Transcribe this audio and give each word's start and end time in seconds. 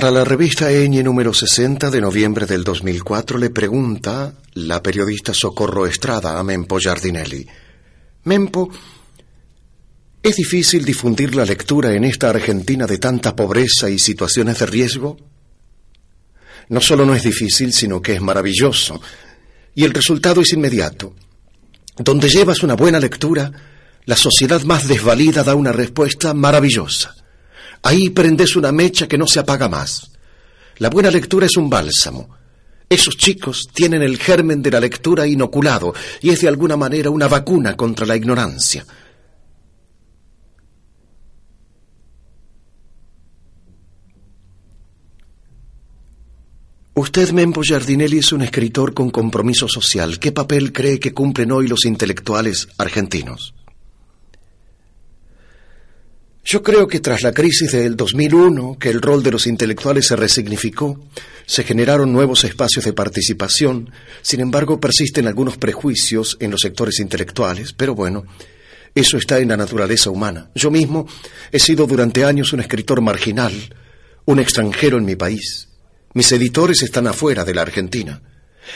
Para 0.00 0.12
la 0.12 0.24
revista 0.24 0.70
número 0.70 1.34
60 1.34 1.90
de 1.90 2.00
noviembre 2.00 2.46
del 2.46 2.64
2004 2.64 3.36
le 3.36 3.50
pregunta 3.50 4.32
la 4.54 4.82
periodista 4.82 5.34
Socorro 5.34 5.86
Estrada 5.86 6.38
a 6.38 6.42
Mempo 6.42 6.78
Giardinelli. 6.78 7.46
Mempo, 8.24 8.70
¿es 10.22 10.36
difícil 10.36 10.86
difundir 10.86 11.34
la 11.34 11.44
lectura 11.44 11.92
en 11.92 12.04
esta 12.04 12.30
Argentina 12.30 12.86
de 12.86 12.96
tanta 12.96 13.36
pobreza 13.36 13.90
y 13.90 13.98
situaciones 13.98 14.60
de 14.60 14.64
riesgo? 14.64 15.18
No 16.70 16.80
solo 16.80 17.04
no 17.04 17.14
es 17.14 17.22
difícil, 17.22 17.74
sino 17.74 18.00
que 18.00 18.14
es 18.14 18.22
maravilloso. 18.22 19.02
Y 19.74 19.84
el 19.84 19.92
resultado 19.92 20.40
es 20.40 20.54
inmediato. 20.54 21.14
Donde 21.98 22.30
llevas 22.30 22.62
una 22.62 22.74
buena 22.74 22.98
lectura, 22.98 23.52
la 24.06 24.16
sociedad 24.16 24.62
más 24.62 24.88
desvalida 24.88 25.44
da 25.44 25.54
una 25.54 25.72
respuesta 25.72 26.32
maravillosa. 26.32 27.19
Ahí 27.82 28.10
prendes 28.10 28.56
una 28.56 28.72
mecha 28.72 29.08
que 29.08 29.18
no 29.18 29.26
se 29.26 29.40
apaga 29.40 29.68
más. 29.68 30.10
La 30.78 30.90
buena 30.90 31.10
lectura 31.10 31.46
es 31.46 31.56
un 31.56 31.70
bálsamo. 31.70 32.28
Esos 32.88 33.16
chicos 33.16 33.68
tienen 33.72 34.02
el 34.02 34.18
germen 34.18 34.62
de 34.62 34.70
la 34.70 34.80
lectura 34.80 35.26
inoculado 35.26 35.94
y 36.20 36.30
es 36.30 36.40
de 36.40 36.48
alguna 36.48 36.76
manera 36.76 37.10
una 37.10 37.28
vacuna 37.28 37.76
contra 37.76 38.04
la 38.04 38.16
ignorancia. 38.16 38.84
Usted, 46.94 47.30
Mempo 47.30 47.62
Giardinelli, 47.62 48.18
es 48.18 48.32
un 48.32 48.42
escritor 48.42 48.92
con 48.92 49.10
compromiso 49.10 49.68
social. 49.68 50.18
¿Qué 50.18 50.32
papel 50.32 50.72
cree 50.72 50.98
que 50.98 51.14
cumplen 51.14 51.52
hoy 51.52 51.66
los 51.66 51.84
intelectuales 51.86 52.68
argentinos? 52.76 53.54
Yo 56.44 56.62
creo 56.62 56.88
que 56.88 57.00
tras 57.00 57.22
la 57.22 57.32
crisis 57.32 57.72
del 57.72 57.96
2001, 57.96 58.78
que 58.78 58.88
el 58.88 59.02
rol 59.02 59.22
de 59.22 59.30
los 59.30 59.46
intelectuales 59.46 60.06
se 60.06 60.16
resignificó, 60.16 60.98
se 61.46 61.64
generaron 61.64 62.12
nuevos 62.12 62.44
espacios 62.44 62.84
de 62.84 62.94
participación, 62.94 63.90
sin 64.22 64.40
embargo 64.40 64.80
persisten 64.80 65.26
algunos 65.26 65.58
prejuicios 65.58 66.38
en 66.40 66.50
los 66.50 66.62
sectores 66.62 66.98
intelectuales, 66.98 67.74
pero 67.74 67.94
bueno, 67.94 68.24
eso 68.94 69.18
está 69.18 69.38
en 69.38 69.48
la 69.48 69.56
naturaleza 69.56 70.10
humana. 70.10 70.50
Yo 70.54 70.70
mismo 70.70 71.06
he 71.52 71.58
sido 71.58 71.86
durante 71.86 72.24
años 72.24 72.52
un 72.52 72.60
escritor 72.60 73.02
marginal, 73.02 73.52
un 74.24 74.38
extranjero 74.40 74.96
en 74.96 75.04
mi 75.04 75.16
país. 75.16 75.68
Mis 76.14 76.32
editores 76.32 76.82
están 76.82 77.06
afuera 77.06 77.44
de 77.44 77.54
la 77.54 77.62
Argentina. 77.62 78.22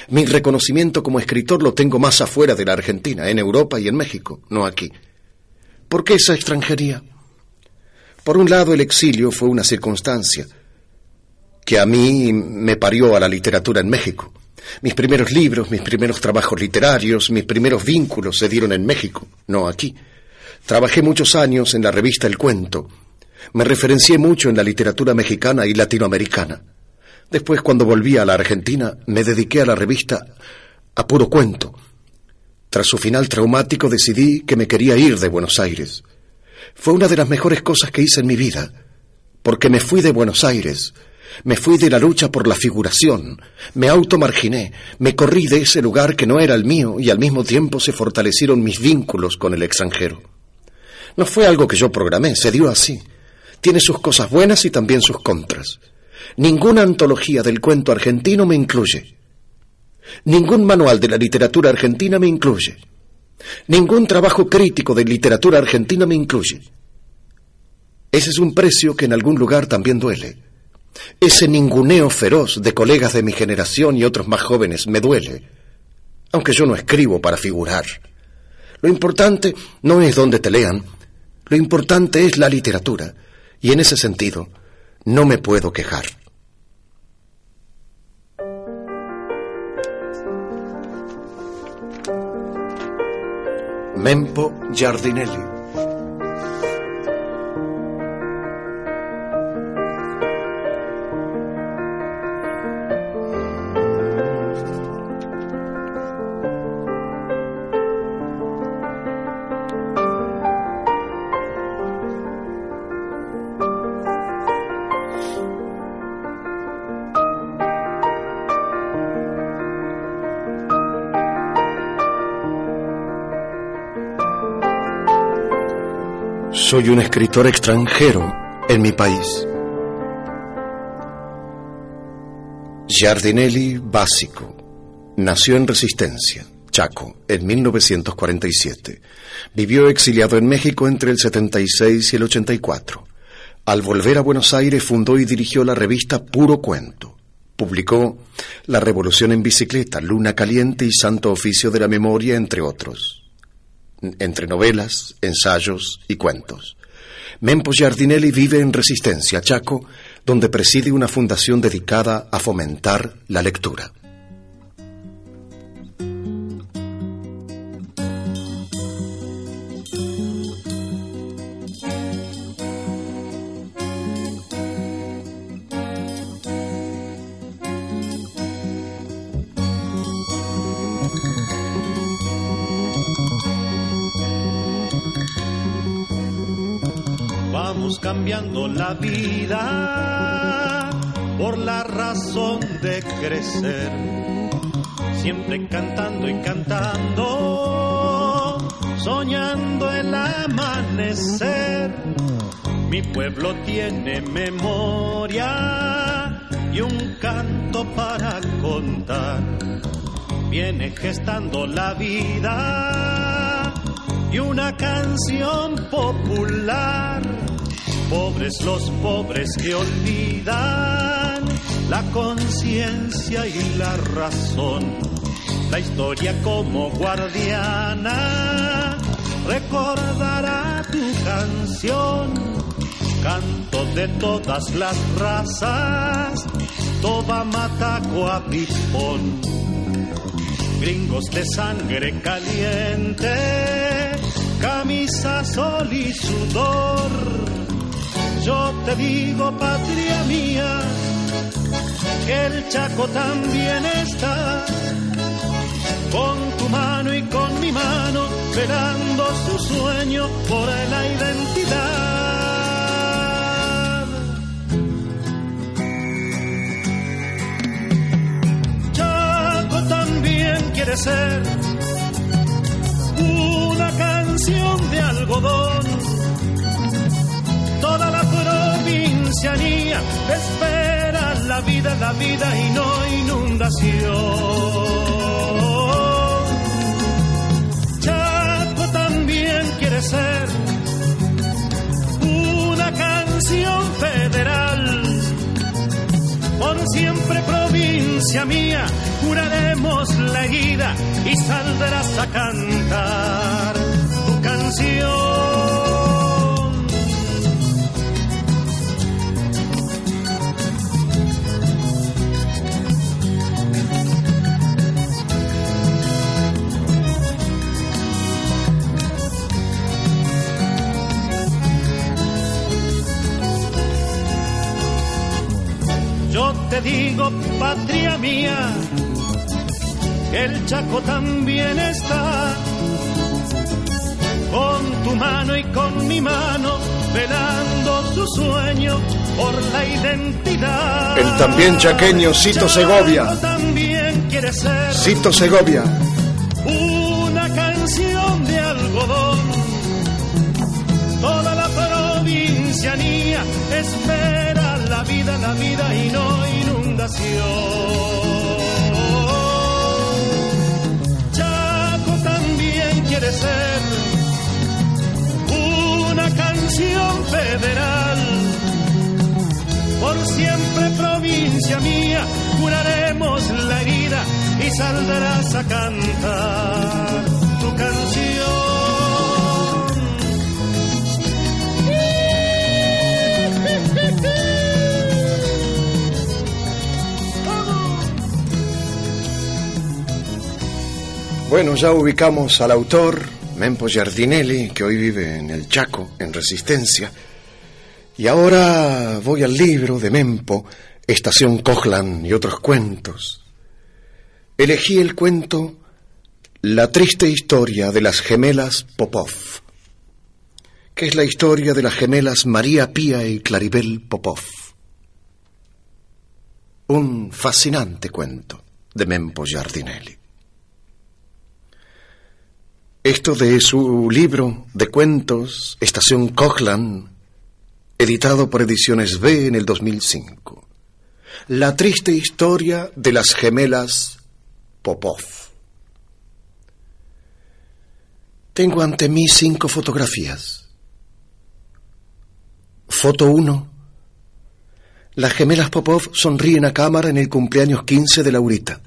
Mi 0.09 0.26
reconocimiento 0.26 1.02
como 1.02 1.18
escritor 1.18 1.62
lo 1.62 1.73
tengo 1.73 1.99
más 1.99 2.21
afuera 2.21 2.54
de 2.54 2.64
la 2.64 2.75
Argentina, 2.75 3.28
en 3.28 3.38
Europa 3.38 3.80
y 3.80 3.88
en 3.88 3.97
México, 3.97 4.42
no 4.50 4.66
aquí. 4.66 4.92
¿Por 5.88 6.04
qué 6.04 6.14
esa 6.14 6.35
extranjería? 6.35 7.02
Por 8.24 8.38
un 8.38 8.48
lado, 8.48 8.72
el 8.72 8.80
exilio 8.80 9.30
fue 9.30 9.50
una 9.50 9.62
circunstancia 9.62 10.46
que 11.64 11.78
a 11.78 11.84
mí 11.84 12.32
me 12.32 12.76
parió 12.76 13.14
a 13.14 13.20
la 13.20 13.28
literatura 13.28 13.80
en 13.80 13.88
México. 13.88 14.32
Mis 14.80 14.94
primeros 14.94 15.30
libros, 15.30 15.70
mis 15.70 15.82
primeros 15.82 16.20
trabajos 16.22 16.58
literarios, 16.58 17.30
mis 17.30 17.44
primeros 17.44 17.84
vínculos 17.84 18.38
se 18.38 18.48
dieron 18.48 18.72
en 18.72 18.86
México, 18.86 19.26
no 19.48 19.68
aquí. 19.68 19.94
Trabajé 20.64 21.02
muchos 21.02 21.34
años 21.34 21.74
en 21.74 21.82
la 21.82 21.90
revista 21.90 22.26
El 22.26 22.38
Cuento. 22.38 22.88
Me 23.52 23.64
referencié 23.64 24.16
mucho 24.16 24.48
en 24.48 24.56
la 24.56 24.62
literatura 24.62 25.12
mexicana 25.12 25.66
y 25.66 25.74
latinoamericana. 25.74 26.62
Después, 27.30 27.60
cuando 27.60 27.84
volví 27.84 28.16
a 28.16 28.24
la 28.24 28.34
Argentina, 28.34 28.96
me 29.06 29.22
dediqué 29.22 29.60
a 29.60 29.66
la 29.66 29.74
revista 29.74 30.24
A 30.94 31.06
Puro 31.06 31.28
Cuento. 31.28 31.74
Tras 32.70 32.86
su 32.86 32.96
final 32.96 33.28
traumático 33.28 33.90
decidí 33.90 34.40
que 34.40 34.56
me 34.56 34.66
quería 34.66 34.96
ir 34.96 35.18
de 35.18 35.28
Buenos 35.28 35.58
Aires. 35.60 36.02
Fue 36.74 36.94
una 36.94 37.08
de 37.08 37.16
las 37.16 37.28
mejores 37.28 37.62
cosas 37.62 37.90
que 37.90 38.02
hice 38.02 38.20
en 38.20 38.26
mi 38.26 38.36
vida, 38.36 38.72
porque 39.42 39.70
me 39.70 39.80
fui 39.80 40.00
de 40.00 40.12
Buenos 40.12 40.44
Aires, 40.44 40.94
me 41.42 41.56
fui 41.56 41.78
de 41.78 41.90
la 41.90 41.98
lucha 41.98 42.30
por 42.30 42.46
la 42.46 42.54
figuración, 42.54 43.40
me 43.74 43.88
automarginé, 43.88 44.72
me 44.98 45.16
corrí 45.16 45.46
de 45.46 45.62
ese 45.62 45.82
lugar 45.82 46.14
que 46.14 46.26
no 46.26 46.38
era 46.38 46.54
el 46.54 46.64
mío 46.64 46.96
y 46.98 47.10
al 47.10 47.18
mismo 47.18 47.42
tiempo 47.42 47.80
se 47.80 47.92
fortalecieron 47.92 48.62
mis 48.62 48.78
vínculos 48.78 49.36
con 49.36 49.54
el 49.54 49.62
extranjero. 49.62 50.22
No 51.16 51.26
fue 51.26 51.46
algo 51.46 51.66
que 51.66 51.76
yo 51.76 51.90
programé, 51.90 52.34
se 52.36 52.50
dio 52.50 52.68
así. 52.68 53.00
Tiene 53.60 53.80
sus 53.80 53.98
cosas 54.00 54.30
buenas 54.30 54.64
y 54.64 54.70
también 54.70 55.00
sus 55.00 55.20
contras. 55.20 55.80
Ninguna 56.36 56.82
antología 56.82 57.42
del 57.42 57.60
cuento 57.60 57.92
argentino 57.92 58.46
me 58.46 58.54
incluye. 58.54 59.16
Ningún 60.24 60.64
manual 60.64 61.00
de 61.00 61.08
la 61.08 61.16
literatura 61.16 61.70
argentina 61.70 62.18
me 62.18 62.26
incluye. 62.26 62.76
Ningún 63.68 64.06
trabajo 64.06 64.48
crítico 64.48 64.94
de 64.94 65.04
literatura 65.04 65.58
argentina 65.58 66.06
me 66.06 66.14
incluye. 66.14 66.60
Ese 68.10 68.30
es 68.30 68.38
un 68.38 68.54
precio 68.54 68.94
que 68.94 69.06
en 69.06 69.12
algún 69.12 69.36
lugar 69.36 69.66
también 69.66 69.98
duele. 69.98 70.38
Ese 71.20 71.48
ninguneo 71.48 72.08
feroz 72.10 72.62
de 72.62 72.72
colegas 72.72 73.12
de 73.12 73.22
mi 73.22 73.32
generación 73.32 73.96
y 73.96 74.04
otros 74.04 74.28
más 74.28 74.42
jóvenes 74.42 74.86
me 74.86 75.00
duele, 75.00 75.42
aunque 76.32 76.52
yo 76.52 76.66
no 76.66 76.76
escribo 76.76 77.20
para 77.20 77.36
figurar. 77.36 77.84
Lo 78.80 78.88
importante 78.88 79.54
no 79.82 80.00
es 80.00 80.14
dónde 80.14 80.38
te 80.38 80.50
lean, 80.50 80.84
lo 81.46 81.56
importante 81.56 82.24
es 82.24 82.38
la 82.38 82.48
literatura, 82.48 83.14
y 83.60 83.72
en 83.72 83.80
ese 83.80 83.96
sentido 83.96 84.48
no 85.04 85.24
me 85.26 85.38
puedo 85.38 85.72
quejar. 85.72 86.04
Mempo 94.04 94.52
Giardinelli. 94.70 95.53
Soy 126.74 126.88
un 126.88 126.98
escritor 126.98 127.46
extranjero 127.46 128.34
en 128.68 128.82
mi 128.82 128.90
país. 128.90 129.46
Giardinelli 132.88 133.78
Básico 133.78 135.14
nació 135.16 135.54
en 135.54 135.68
Resistencia, 135.68 136.44
Chaco, 136.72 137.18
en 137.28 137.46
1947. 137.46 139.00
Vivió 139.54 139.88
exiliado 139.88 140.36
en 140.36 140.48
México 140.48 140.88
entre 140.88 141.12
el 141.12 141.18
76 141.18 142.12
y 142.12 142.16
el 142.16 142.24
84. 142.24 143.06
Al 143.66 143.80
volver 143.80 144.18
a 144.18 144.22
Buenos 144.22 144.52
Aires 144.52 144.82
fundó 144.82 145.16
y 145.16 145.24
dirigió 145.24 145.62
la 145.62 145.76
revista 145.76 146.24
Puro 146.24 146.60
Cuento. 146.60 147.16
Publicó 147.54 148.18
La 148.66 148.80
Revolución 148.80 149.30
en 149.30 149.44
Bicicleta, 149.44 150.00
Luna 150.00 150.34
Caliente 150.34 150.84
y 150.84 150.90
Santo 150.90 151.30
Oficio 151.30 151.70
de 151.70 151.78
la 151.78 151.86
Memoria, 151.86 152.34
entre 152.34 152.62
otros 152.62 153.23
entre 154.18 154.46
novelas, 154.46 155.14
ensayos 155.20 156.00
y 156.08 156.16
cuentos. 156.16 156.76
Mempo 157.40 157.73
Giardinelli 157.73 158.30
vive 158.30 158.61
en 158.61 158.73
Resistencia, 158.73 159.40
Chaco, 159.40 159.84
donde 160.25 160.49
preside 160.49 160.92
una 160.92 161.08
fundación 161.08 161.61
dedicada 161.61 162.28
a 162.30 162.38
fomentar 162.38 163.14
la 163.28 163.42
lectura. 163.42 163.92
La 188.42 188.94
vida 188.94 189.60
por 191.38 191.56
la 191.58 191.84
razón 191.84 192.58
de 192.82 193.00
crecer, 193.20 193.92
siempre 195.14 195.68
cantando 195.68 196.28
y 196.28 196.34
cantando, 196.42 197.28
soñando 198.98 199.88
el 199.92 200.12
amanecer. 200.14 201.94
Mi 202.90 203.02
pueblo 203.02 203.54
tiene 203.64 204.20
memoria 204.20 205.48
y 206.72 206.80
un 206.80 207.16
canto 207.20 207.84
para 207.94 208.40
contar. 208.60 209.42
Viene 210.50 210.90
gestando 210.90 211.66
la 211.66 211.94
vida 211.94 213.72
y 214.32 214.38
una 214.38 214.76
canción 214.76 215.76
popular 215.90 217.43
pobres 218.14 218.62
los 218.64 218.90
pobres 219.02 219.50
que 219.61 219.75
olvidan 219.75 221.42
la 221.90 222.02
conciencia 222.12 223.44
y 223.44 223.75
la 223.76 223.97
razón. 223.97 224.85
La 225.71 225.80
historia 225.80 226.40
como 226.42 226.90
guardiana 226.90 228.16
recordará 229.49 230.87
tu 230.92 231.02
canción. 231.25 232.33
Canto 233.23 233.85
de 233.97 234.06
todas 234.21 234.75
las 234.75 234.97
razas, 235.18 236.47
toda 237.02 237.42
mataco 237.44 238.30
pipón. 238.49 239.40
Gringos 240.80 241.25
de 241.33 241.44
sangre 241.47 242.21
caliente, 242.21 243.35
camisa, 244.61 245.44
sol 245.44 245.92
y 245.92 246.12
sudor. 246.12 247.43
Yo 248.44 248.74
te 248.84 248.94
digo, 248.96 249.50
patria 249.58 250.24
mía, 250.24 250.80
que 252.26 252.46
el 252.46 252.68
Chaco 252.68 253.08
también 253.08 253.86
está 253.86 254.66
con 256.12 256.36
tu 256.58 256.68
mano 256.68 257.14
y 257.14 257.22
con 257.22 257.60
mi 257.60 257.72
mano, 257.72 258.28
velando 258.54 259.24
su 259.46 259.58
sueño 259.58 260.28
por 260.46 260.68
la 260.68 261.06
identidad. 261.14 262.04
Chaco 268.92 269.82
también 269.88 270.70
quiere 270.74 270.96
ser 270.98 271.42
una 273.18 273.90
canción 273.96 274.90
de 274.90 275.00
algodón. 275.00 275.83
Espera 279.52 281.34
la 281.46 281.60
vida, 281.60 281.94
la 281.96 282.12
vida 282.12 282.58
y 282.58 282.70
no 282.70 283.08
inundación. 283.20 284.64
ser 290.04 290.48
una 292.20 292.92
canción 292.92 293.82
federal. 294.04 295.02
Por 296.58 296.88
siempre 296.88 297.40
provincia 297.42 298.44
mía, 298.44 298.84
curaremos 299.22 300.14
la 300.16 300.44
herida 300.44 300.94
y 301.24 301.36
saldrás 301.36 302.18
a 302.18 302.26
cantar 302.26 303.74
tu 304.26 304.42
canción. 304.42 305.23
Te 326.74 326.80
digo, 326.80 327.30
patria 327.60 328.18
mía, 328.18 328.72
el 330.32 330.66
Chaco 330.66 331.00
también 331.02 331.78
está. 331.78 332.54
Con 334.50 335.04
tu 335.04 335.16
mano 335.16 335.56
y 335.56 335.64
con 335.64 336.08
mi 336.08 336.20
mano, 336.20 336.78
velando 337.12 338.14
su 338.14 338.26
sueño 338.26 338.98
por 339.36 339.54
la 339.72 339.84
identidad. 339.86 341.18
El 341.18 341.36
también 341.36 341.78
chaqueño 341.78 342.32
Cito 342.34 342.68
Segovia. 342.68 343.26
Cito 344.92 345.32
Segovia. 345.32 346.03
Chaco 361.33 362.12
también 362.22 363.05
quiere 363.09 363.33
ser 363.33 363.81
una 366.12 366.31
canción 366.31 367.24
federal. 367.27 368.18
Por 370.00 370.27
siempre 370.27 370.90
provincia 370.98 371.81
mía, 371.81 372.24
curaremos 372.61 373.50
la 373.68 373.81
herida 373.83 374.22
y 374.66 374.70
saldrás 374.77 375.55
a 375.55 375.62
cantar 375.64 377.24
tu 377.61 377.77
canción. 377.77 378.03
Bueno, 391.54 391.76
ya 391.76 391.92
ubicamos 391.92 392.60
al 392.62 392.72
autor, 392.72 393.22
Mempo 393.56 393.86
Giardinelli, 393.86 394.70
que 394.70 394.82
hoy 394.82 394.96
vive 394.96 395.36
en 395.36 395.50
el 395.50 395.68
Chaco, 395.68 396.16
en 396.18 396.32
Resistencia. 396.32 397.12
Y 398.16 398.26
ahora 398.26 399.20
voy 399.22 399.44
al 399.44 399.54
libro 399.54 400.00
de 400.00 400.10
Mempo, 400.10 400.64
Estación 401.06 401.58
Cojlan 401.58 402.26
y 402.26 402.32
otros 402.32 402.58
cuentos. 402.58 403.44
Elegí 404.58 404.98
el 404.98 405.14
cuento 405.14 405.76
La 406.60 406.90
triste 406.90 407.28
historia 407.28 407.92
de 407.92 408.00
las 408.00 408.20
gemelas 408.20 408.84
Popov, 408.96 409.30
que 410.92 411.06
es 411.06 411.14
la 411.14 411.22
historia 411.22 411.72
de 411.72 411.82
las 411.82 411.94
gemelas 411.94 412.46
María 412.46 412.92
Pía 412.92 413.24
y 413.28 413.38
Claribel 413.38 414.00
Popov. 414.00 414.40
Un 416.88 417.30
fascinante 417.30 418.10
cuento 418.10 418.60
de 418.92 419.06
Mempo 419.06 419.44
Giardinelli. 419.44 420.23
Esto 423.04 423.34
de 423.34 423.60
su 423.60 424.08
libro 424.10 424.64
de 424.72 424.86
cuentos, 424.86 425.76
Estación 425.78 426.28
Cochlan, 426.28 427.10
editado 427.98 428.48
por 428.48 428.62
Ediciones 428.62 429.20
B 429.20 429.46
en 429.46 429.54
el 429.54 429.66
2005. 429.66 430.66
La 431.48 431.76
triste 431.76 432.12
historia 432.12 432.90
de 432.96 433.12
las 433.12 433.34
gemelas 433.34 434.20
Popov. 434.80 435.18
Tengo 438.54 438.80
ante 438.80 439.10
mí 439.10 439.28
cinco 439.28 439.68
fotografías. 439.68 440.70
Foto 442.88 443.26
1. 443.26 443.70
Las 445.16 445.34
gemelas 445.34 445.68
Popov 445.68 446.08
sonríen 446.14 446.64
a 446.64 446.72
cámara 446.72 447.10
en 447.10 447.18
el 447.18 447.28
cumpleaños 447.28 447.84
15 447.84 448.22
de 448.22 448.32
Laurita. 448.32 448.80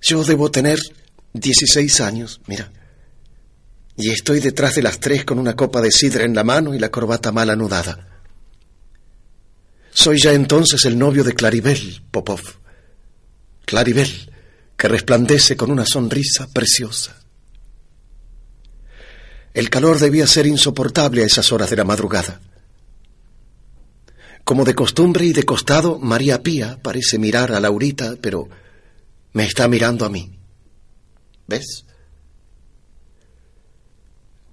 Yo 0.00 0.22
debo 0.22 0.52
tener 0.52 0.78
16 1.38 2.00
años, 2.00 2.40
mira. 2.46 2.70
Y 3.96 4.10
estoy 4.10 4.40
detrás 4.40 4.74
de 4.74 4.82
las 4.82 5.00
tres 5.00 5.24
con 5.24 5.38
una 5.38 5.56
copa 5.56 5.80
de 5.80 5.90
sidra 5.90 6.24
en 6.24 6.34
la 6.34 6.44
mano 6.44 6.74
y 6.74 6.78
la 6.78 6.90
corbata 6.90 7.32
mal 7.32 7.50
anudada. 7.50 8.08
Soy 9.90 10.20
ya 10.20 10.32
entonces 10.32 10.84
el 10.84 10.96
novio 10.96 11.24
de 11.24 11.34
Claribel, 11.34 12.02
Popov. 12.10 12.40
Claribel, 13.64 14.30
que 14.76 14.86
resplandece 14.86 15.56
con 15.56 15.72
una 15.72 15.84
sonrisa 15.84 16.46
preciosa. 16.46 17.16
El 19.52 19.70
calor 19.70 19.98
debía 19.98 20.28
ser 20.28 20.46
insoportable 20.46 21.24
a 21.24 21.26
esas 21.26 21.50
horas 21.50 21.68
de 21.68 21.76
la 21.76 21.84
madrugada. 21.84 22.40
Como 24.44 24.64
de 24.64 24.76
costumbre 24.76 25.26
y 25.26 25.32
de 25.32 25.42
costado, 25.42 25.98
María 25.98 26.42
Pía 26.44 26.78
parece 26.80 27.18
mirar 27.18 27.52
a 27.52 27.58
Laurita, 27.58 28.14
pero 28.20 28.48
me 29.32 29.44
está 29.44 29.66
mirando 29.66 30.06
a 30.06 30.08
mí. 30.08 30.37
¿Ves? 31.48 31.86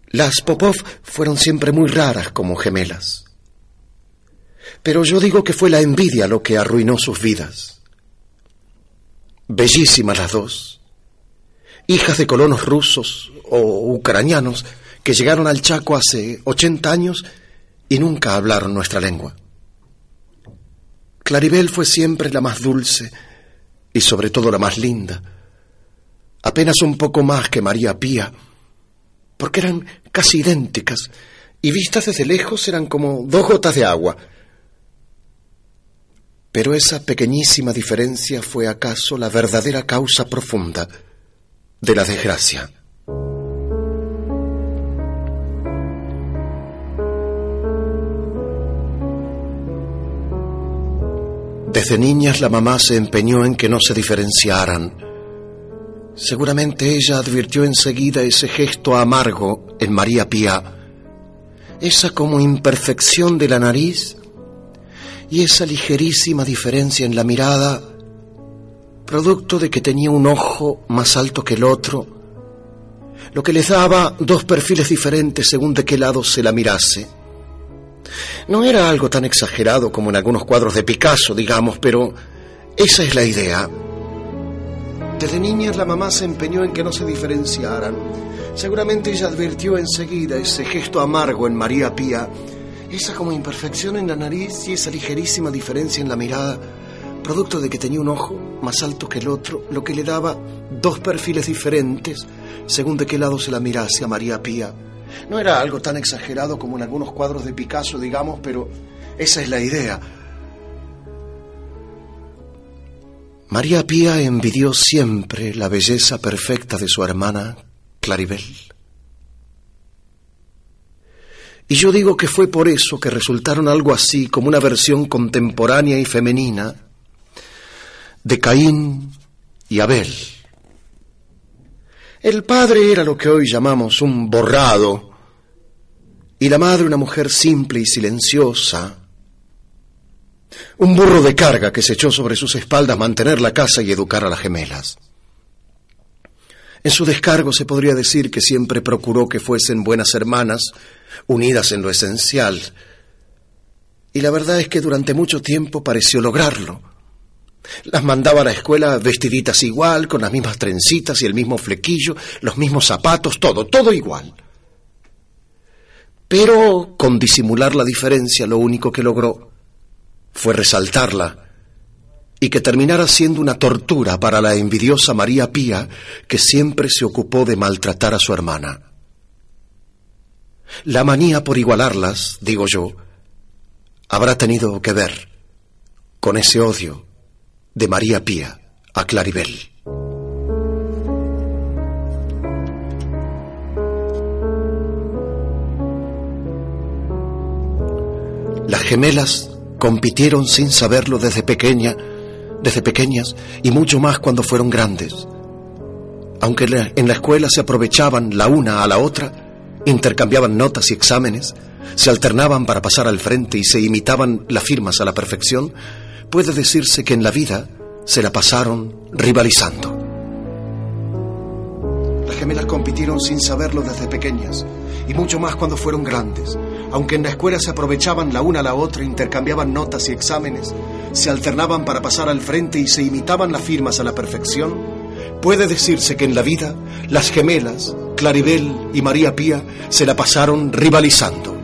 Las 0.08 0.42
Popov 0.42 0.76
fueron 1.04 1.38
siempre 1.38 1.74
muy 1.74 1.90
raras 1.90 2.32
como 2.32 2.56
gemelas. 2.56 3.26
Pero 4.82 5.04
yo 5.04 5.20
digo 5.20 5.44
que 5.44 5.52
fue 5.52 5.70
la 5.70 5.82
envidia 5.82 6.26
lo 6.28 6.42
que 6.42 6.58
arruinó 6.58 6.98
sus 6.98 7.22
vidas. 7.22 7.82
Bellísimas 9.48 10.18
las 10.18 10.32
dos, 10.32 10.82
hijas 11.86 12.18
de 12.18 12.26
colonos 12.26 12.66
rusos 12.66 13.32
o 13.44 13.94
ucranianos 13.94 14.66
que 15.04 15.14
llegaron 15.14 15.48
al 15.48 15.62
Chaco 15.62 15.96
hace 15.98 16.42
80 16.46 16.92
años 16.92 17.26
y 17.90 18.00
nunca 18.00 18.36
hablaron 18.36 18.74
nuestra 18.74 19.02
lengua. 19.02 19.36
Claribel 21.24 21.70
fue 21.70 21.86
siempre 21.86 22.32
la 22.32 22.42
más 22.42 22.62
dulce 22.62 23.12
y 23.92 24.00
sobre 24.00 24.30
todo 24.30 24.50
la 24.50 24.58
más 24.58 24.78
linda 24.78 25.35
apenas 26.46 26.76
un 26.84 26.96
poco 26.96 27.24
más 27.24 27.50
que 27.50 27.62
María 27.62 28.00
Pía, 28.00 28.32
porque 29.36 29.60
eran 29.62 29.86
casi 30.12 30.40
idénticas 30.40 31.10
y 31.62 31.72
vistas 31.72 32.06
desde 32.06 32.24
lejos 32.24 32.68
eran 32.68 32.86
como 32.86 33.24
dos 33.26 33.48
gotas 33.48 33.74
de 33.74 33.84
agua. 33.84 34.16
Pero 36.52 36.76
esa 36.76 37.04
pequeñísima 37.04 37.74
diferencia 37.74 38.44
fue 38.44 38.68
acaso 38.68 39.18
la 39.18 39.30
verdadera 39.30 39.84
causa 39.88 40.28
profunda 40.28 40.88
de 41.82 41.96
la 41.96 42.06
desgracia. 42.06 42.70
Desde 51.74 51.98
niñas 51.98 52.40
la 52.40 52.50
mamá 52.50 52.78
se 52.80 52.96
empeñó 52.96 53.44
en 53.44 53.56
que 53.56 53.68
no 53.68 53.80
se 53.82 53.96
diferenciaran. 53.96 55.05
Seguramente 56.16 56.96
ella 56.96 57.18
advirtió 57.18 57.66
enseguida 57.66 58.22
ese 58.22 58.48
gesto 58.48 58.96
amargo 58.96 59.76
en 59.82 59.92
María 59.92 60.30
Pía, 60.30 60.64
esa 61.82 62.12
como 62.12 62.40
imperfección 62.40 63.38
de 63.38 63.50
la 63.50 63.60
nariz 63.60 64.16
y 65.30 65.44
esa 65.44 65.66
ligerísima 65.66 66.46
diferencia 66.46 67.06
en 67.06 67.16
la 67.18 67.26
mirada, 67.26 67.82
producto 69.06 69.60
de 69.60 69.70
que 69.70 69.82
tenía 69.82 70.10
un 70.10 70.26
ojo 70.26 70.86
más 70.88 71.18
alto 71.18 71.44
que 71.44 71.56
el 71.56 71.66
otro, 71.66 72.08
lo 73.34 73.44
que 73.44 73.52
les 73.52 73.68
daba 73.68 74.16
dos 74.18 74.46
perfiles 74.46 74.88
diferentes 74.88 75.48
según 75.50 75.74
de 75.74 75.84
qué 75.84 75.98
lado 75.98 76.24
se 76.24 76.42
la 76.42 76.54
mirase. 76.54 77.08
No 78.48 78.64
era 78.64 78.90
algo 78.90 79.10
tan 79.10 79.26
exagerado 79.26 79.92
como 79.92 80.12
en 80.12 80.16
algunos 80.16 80.46
cuadros 80.46 80.76
de 80.76 80.84
Picasso, 80.84 81.36
digamos, 81.36 81.78
pero 81.80 82.14
esa 82.78 83.04
es 83.04 83.14
la 83.16 83.24
idea. 83.24 83.70
Desde 85.20 85.40
niñas 85.40 85.78
la 85.78 85.86
mamá 85.86 86.12
se 86.12 86.26
empeñó 86.26 86.64
en 86.64 86.74
que 86.74 86.84
no 86.84 86.92
se 86.92 87.06
diferenciaran. 87.06 87.96
Seguramente 88.54 89.12
ella 89.12 89.28
advirtió 89.28 89.78
enseguida 89.78 90.38
ese 90.38 90.66
gesto 90.66 91.00
amargo 91.00 91.48
en 91.48 91.56
María 91.56 91.96
Pía, 91.96 92.30
esa 92.92 93.14
como 93.14 93.32
imperfección 93.32 93.98
en 93.98 94.08
la 94.08 94.16
nariz 94.16 94.68
y 94.68 94.74
esa 94.74 94.92
ligerísima 94.92 95.52
diferencia 95.52 96.02
en 96.02 96.10
la 96.10 96.16
mirada, 96.16 96.60
producto 97.24 97.60
de 97.60 97.70
que 97.70 97.78
tenía 97.78 98.02
un 98.02 98.10
ojo 98.10 98.36
más 98.62 98.84
alto 98.84 99.08
que 99.08 99.20
el 99.20 99.28
otro, 99.28 99.64
lo 99.72 99.84
que 99.84 99.96
le 99.96 100.04
daba 100.04 100.38
dos 100.82 101.00
perfiles 101.00 101.48
diferentes 101.48 102.26
según 102.68 102.98
de 102.98 103.06
qué 103.06 103.18
lado 103.18 103.40
se 103.40 103.52
la 103.52 103.60
mirase 103.60 104.04
a 104.04 104.08
María 104.08 104.42
Pía. 104.44 104.74
No 105.30 105.40
era 105.40 105.60
algo 105.60 105.82
tan 105.82 105.98
exagerado 105.98 106.60
como 106.60 106.78
en 106.78 106.84
algunos 106.84 107.12
cuadros 107.14 107.46
de 107.46 107.54
Picasso, 107.54 107.98
digamos, 107.98 108.40
pero 108.42 108.68
esa 109.18 109.42
es 109.42 109.50
la 109.50 109.62
idea. 109.62 110.00
María 113.50 113.86
Pía 113.86 114.22
envidió 114.22 114.74
siempre 114.74 115.54
la 115.54 115.70
belleza 115.70 116.18
perfecta 116.20 116.78
de 116.78 116.88
su 116.88 117.04
hermana 117.04 117.56
Claribel. 118.00 118.44
Y 121.68 121.76
yo 121.76 121.92
digo 121.92 122.18
que 122.18 122.28
fue 122.28 122.48
por 122.48 122.68
eso 122.68 123.00
que 123.00 123.10
resultaron 123.10 123.68
algo 123.68 123.94
así 123.94 124.28
como 124.28 124.48
una 124.48 124.60
versión 124.60 125.06
contemporánea 125.06 126.00
y 126.00 126.06
femenina 126.06 126.76
de 128.24 128.40
Caín 128.40 129.12
y 129.70 129.80
Abel. 129.80 130.12
El 132.22 132.44
padre 132.44 132.92
era 132.92 133.04
lo 133.04 133.16
que 133.16 133.30
hoy 133.30 133.48
llamamos 133.48 134.02
un 134.02 134.30
borrado, 134.30 135.12
y 136.40 136.50
la 136.50 136.58
madre 136.58 136.86
una 136.86 136.98
mujer 136.98 137.30
simple 137.30 137.80
y 137.80 137.86
silenciosa, 137.86 139.05
un 140.78 140.96
burro 140.96 141.22
de 141.22 141.36
carga 141.36 141.72
que 141.72 141.82
se 141.82 141.94
echó 141.94 142.12
sobre 142.12 142.36
sus 142.36 142.56
espaldas 142.56 142.98
mantener 142.98 143.42
la 143.42 143.54
casa 143.54 143.82
y 143.82 143.92
educar 143.92 144.24
a 144.24 144.30
las 144.30 144.40
gemelas. 144.40 144.98
En 146.84 146.92
su 146.92 147.06
descargo 147.06 147.52
se 147.52 147.66
podría 147.66 147.94
decir 147.94 148.30
que 148.30 148.42
siempre 148.42 148.82
procuró 148.82 149.28
que 149.28 149.40
fuesen 149.40 149.84
buenas 149.84 150.14
hermanas, 150.14 150.72
unidas 151.28 151.72
en 151.72 151.82
lo 151.82 151.90
esencial, 151.90 152.62
y 154.14 154.22
la 154.22 154.32
verdad 154.32 154.60
es 154.60 154.70
que 154.70 154.82
durante 154.82 155.14
mucho 155.14 155.42
tiempo 155.42 155.84
pareció 155.84 156.22
lograrlo 156.22 156.82
las 157.86 158.04
mandaba 158.04 158.42
a 158.42 158.46
la 158.46 158.52
escuela 158.52 158.98
vestiditas 158.98 159.64
igual, 159.64 160.08
con 160.08 160.22
las 160.22 160.32
mismas 160.32 160.58
trencitas 160.58 161.22
y 161.22 161.26
el 161.26 161.34
mismo 161.34 161.58
flequillo, 161.58 162.16
los 162.42 162.58
mismos 162.58 162.86
zapatos, 162.86 163.40
todo, 163.40 163.68
todo 163.68 163.94
igual. 163.94 164.34
Pero 166.28 166.96
con 166.98 167.20
disimular 167.20 167.76
la 167.76 167.84
diferencia 167.84 168.48
lo 168.48 168.58
único 168.58 168.92
que 168.92 169.04
logró 169.04 169.52
fue 170.36 170.54
resaltarla 170.54 171.38
y 172.40 172.50
que 172.50 172.62
terminara 172.62 173.08
siendo 173.08 173.42
una 173.42 173.58
tortura 173.58 174.20
para 174.20 174.42
la 174.42 174.54
envidiosa 174.54 175.14
María 175.14 175.52
Pía 175.52 175.88
que 176.28 176.38
siempre 176.38 176.90
se 176.90 177.06
ocupó 177.06 177.46
de 177.46 177.56
maltratar 177.56 178.14
a 178.14 178.20
su 178.20 178.34
hermana. 178.34 178.92
La 180.84 181.04
manía 181.06 181.44
por 181.44 181.58
igualarlas, 181.58 182.38
digo 182.42 182.66
yo, 182.68 182.96
habrá 184.10 184.38
tenido 184.38 184.82
que 184.82 184.94
ver 184.94 185.30
con 186.20 186.38
ese 186.38 186.60
odio 186.60 187.06
de 187.74 187.88
María 187.88 188.24
Pía 188.24 188.60
a 188.94 189.06
Claribel. 189.06 189.72
Las 198.68 198.82
gemelas 198.82 199.55
compitieron 199.86 200.48
sin 200.48 200.72
saberlo 200.72 201.20
desde 201.20 201.44
pequeña, 201.44 201.96
desde 202.64 202.82
pequeñas 202.82 203.36
y 203.62 203.70
mucho 203.70 204.00
más 204.00 204.18
cuando 204.18 204.42
fueron 204.42 204.72
grandes. 204.72 205.28
Aunque 206.42 206.66
en 206.96 207.08
la 207.08 207.14
escuela 207.14 207.50
se 207.52 207.62
aprovechaban 207.62 208.36
la 208.36 208.48
una 208.48 208.82
a 208.82 208.88
la 208.88 208.98
otra, 208.98 209.32
intercambiaban 209.86 210.58
notas 210.58 210.90
y 210.90 210.96
exámenes, 210.96 211.54
se 211.94 212.10
alternaban 212.10 212.66
para 212.66 212.82
pasar 212.82 213.08
al 213.08 213.20
frente 213.20 213.60
y 213.60 213.64
se 213.64 213.80
imitaban 213.80 214.48
las 214.50 214.64
firmas 214.64 215.02
a 215.02 215.06
la 215.06 215.14
perfección, 215.14 215.72
puede 216.32 216.52
decirse 216.52 217.04
que 217.04 217.14
en 217.14 217.22
la 217.22 217.30
vida 217.30 217.70
se 218.06 218.24
la 218.24 218.32
pasaron 218.32 219.12
rivalizando. 219.14 219.85
Las 222.46 222.52
gemelas 222.52 222.72
compitieron 222.72 223.20
sin 223.20 223.42
saberlo 223.42 223.82
desde 223.82 224.06
pequeñas 224.06 224.68
y 225.08 225.16
mucho 225.16 225.40
más 225.40 225.56
cuando 225.56 225.76
fueron 225.76 226.04
grandes. 226.04 226.56
Aunque 226.92 227.16
en 227.16 227.24
la 227.24 227.30
escuela 227.30 227.58
se 227.58 227.72
aprovechaban 227.72 228.32
la 228.32 228.44
una 228.44 228.60
a 228.60 228.64
la 228.64 228.76
otra, 228.76 229.04
intercambiaban 229.04 229.74
notas 229.74 230.08
y 230.10 230.12
exámenes, 230.12 230.72
se 231.12 231.32
alternaban 231.32 231.86
para 231.86 232.04
pasar 232.04 232.30
al 232.30 232.42
frente 232.42 232.78
y 232.78 232.88
se 232.88 233.02
imitaban 233.02 233.52
las 233.52 233.64
firmas 233.64 234.00
a 234.00 234.04
la 234.04 234.14
perfección, 234.14 234.76
puede 235.42 235.66
decirse 235.66 236.18
que 236.18 236.26
en 236.26 236.36
la 236.36 236.44
vida 236.44 236.76
las 237.10 237.32
gemelas, 237.32 237.96
Claribel 238.16 238.92
y 238.94 239.02
María 239.02 239.36
Pía, 239.36 239.64
se 239.90 240.06
la 240.06 240.16
pasaron 240.16 240.72
rivalizando. 240.72 241.55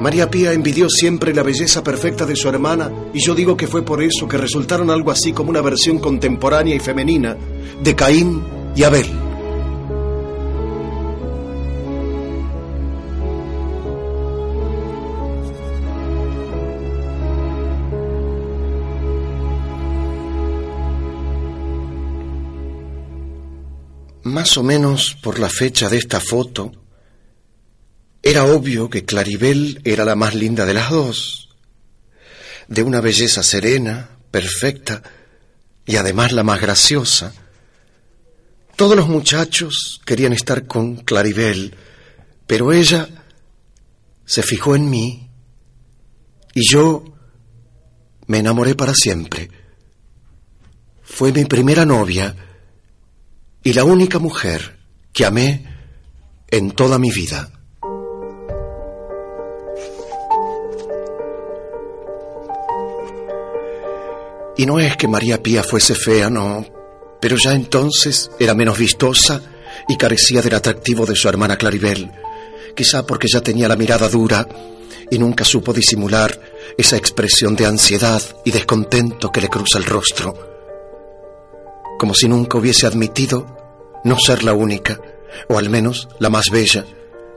María 0.00 0.30
Pía 0.30 0.54
envidió 0.54 0.88
siempre 0.88 1.34
la 1.34 1.42
belleza 1.42 1.84
perfecta 1.84 2.24
de 2.24 2.34
su 2.34 2.48
hermana 2.48 2.90
y 3.12 3.20
yo 3.20 3.34
digo 3.34 3.54
que 3.54 3.66
fue 3.66 3.82
por 3.82 4.02
eso 4.02 4.26
que 4.26 4.38
resultaron 4.38 4.90
algo 4.90 5.10
así 5.10 5.34
como 5.34 5.50
una 5.50 5.60
versión 5.60 5.98
contemporánea 5.98 6.74
y 6.74 6.80
femenina 6.80 7.36
de 7.82 7.94
Caín 7.94 8.42
y 8.74 8.82
Abel. 8.82 9.06
Más 24.22 24.56
o 24.56 24.62
menos 24.62 25.14
por 25.22 25.38
la 25.38 25.50
fecha 25.50 25.90
de 25.90 25.98
esta 25.98 26.20
foto, 26.20 26.72
era 28.22 28.44
obvio 28.44 28.90
que 28.90 29.04
Claribel 29.04 29.80
era 29.84 30.04
la 30.04 30.14
más 30.14 30.34
linda 30.34 30.66
de 30.66 30.74
las 30.74 30.90
dos, 30.90 31.48
de 32.68 32.82
una 32.82 33.00
belleza 33.00 33.42
serena, 33.42 34.10
perfecta 34.30 35.02
y 35.86 35.96
además 35.96 36.32
la 36.32 36.42
más 36.42 36.60
graciosa. 36.60 37.32
Todos 38.76 38.96
los 38.96 39.08
muchachos 39.08 40.00
querían 40.04 40.32
estar 40.32 40.66
con 40.66 40.96
Claribel, 40.96 41.74
pero 42.46 42.72
ella 42.72 43.08
se 44.24 44.42
fijó 44.42 44.76
en 44.76 44.88
mí 44.88 45.30
y 46.54 46.68
yo 46.68 47.04
me 48.26 48.38
enamoré 48.38 48.74
para 48.74 48.94
siempre. 48.94 49.50
Fue 51.02 51.32
mi 51.32 51.44
primera 51.46 51.84
novia 51.84 52.36
y 53.62 53.72
la 53.72 53.84
única 53.84 54.18
mujer 54.18 54.78
que 55.12 55.24
amé 55.24 55.66
en 56.48 56.70
toda 56.70 56.98
mi 56.98 57.10
vida. 57.10 57.59
Y 64.60 64.66
no 64.66 64.78
es 64.78 64.94
que 64.98 65.08
María 65.08 65.42
Pía 65.42 65.62
fuese 65.62 65.94
fea, 65.94 66.28
no, 66.28 66.66
pero 67.18 67.34
ya 67.42 67.54
entonces 67.54 68.30
era 68.38 68.54
menos 68.54 68.76
vistosa 68.76 69.40
y 69.88 69.96
carecía 69.96 70.42
del 70.42 70.54
atractivo 70.54 71.06
de 71.06 71.16
su 71.16 71.30
hermana 71.30 71.56
Claribel, 71.56 72.12
quizá 72.76 73.06
porque 73.06 73.26
ya 73.26 73.40
tenía 73.40 73.68
la 73.68 73.76
mirada 73.76 74.10
dura 74.10 74.46
y 75.10 75.18
nunca 75.18 75.46
supo 75.46 75.72
disimular 75.72 76.38
esa 76.76 76.98
expresión 76.98 77.56
de 77.56 77.64
ansiedad 77.64 78.20
y 78.44 78.50
descontento 78.50 79.32
que 79.32 79.40
le 79.40 79.48
cruza 79.48 79.78
el 79.78 79.86
rostro, 79.86 80.34
como 81.98 82.12
si 82.12 82.28
nunca 82.28 82.58
hubiese 82.58 82.86
admitido 82.86 83.56
no 84.04 84.18
ser 84.18 84.44
la 84.44 84.52
única, 84.52 85.00
o 85.48 85.56
al 85.56 85.70
menos 85.70 86.06
la 86.18 86.28
más 86.28 86.50
bella. 86.52 86.84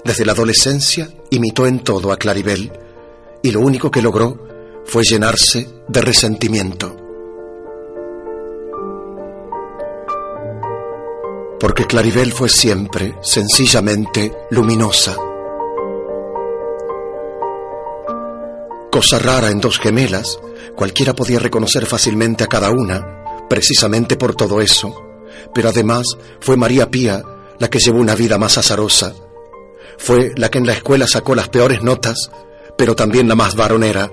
Desde 0.04 0.26
la 0.26 0.34
adolescencia 0.34 1.10
imitó 1.30 1.68
en 1.68 1.80
todo 1.80 2.12
a 2.12 2.18
Claribel, 2.18 2.74
y 3.42 3.52
lo 3.52 3.62
único 3.62 3.90
que 3.90 4.02
logró 4.02 4.46
fue 4.84 5.04
llenarse 5.06 5.70
de 5.88 6.02
resentimiento. 6.02 6.98
Porque 11.64 11.88
Claribel 11.88 12.34
fue 12.34 12.50
siempre, 12.50 13.16
sencillamente, 13.22 14.34
luminosa. 14.50 15.16
Cosa 18.92 19.18
rara 19.18 19.50
en 19.50 19.62
dos 19.62 19.80
gemelas, 19.80 20.42
cualquiera 20.76 21.14
podía 21.14 21.40
reconocer 21.40 21.86
fácilmente 21.86 22.44
a 22.44 22.48
cada 22.48 22.70
una, 22.70 23.48
precisamente 23.50 24.18
por 24.18 24.36
todo 24.36 24.60
eso, 24.60 24.94
pero 25.54 25.70
además 25.70 26.06
fue 26.42 26.58
María 26.58 26.92
Pía 26.92 27.24
la 27.60 27.70
que 27.70 27.80
llevó 27.80 28.00
una 28.00 28.16
vida 28.16 28.38
más 28.38 28.58
azarosa. 28.58 29.16
Fue 29.98 30.34
la 30.36 30.52
que 30.52 30.58
en 30.58 30.68
la 30.68 30.74
escuela 30.74 31.08
sacó 31.08 31.34
las 31.34 31.48
peores 31.48 31.82
notas, 31.82 32.30
pero 32.78 32.94
también 32.94 33.30
la 33.30 33.36
más 33.36 33.56
varonera, 33.56 34.12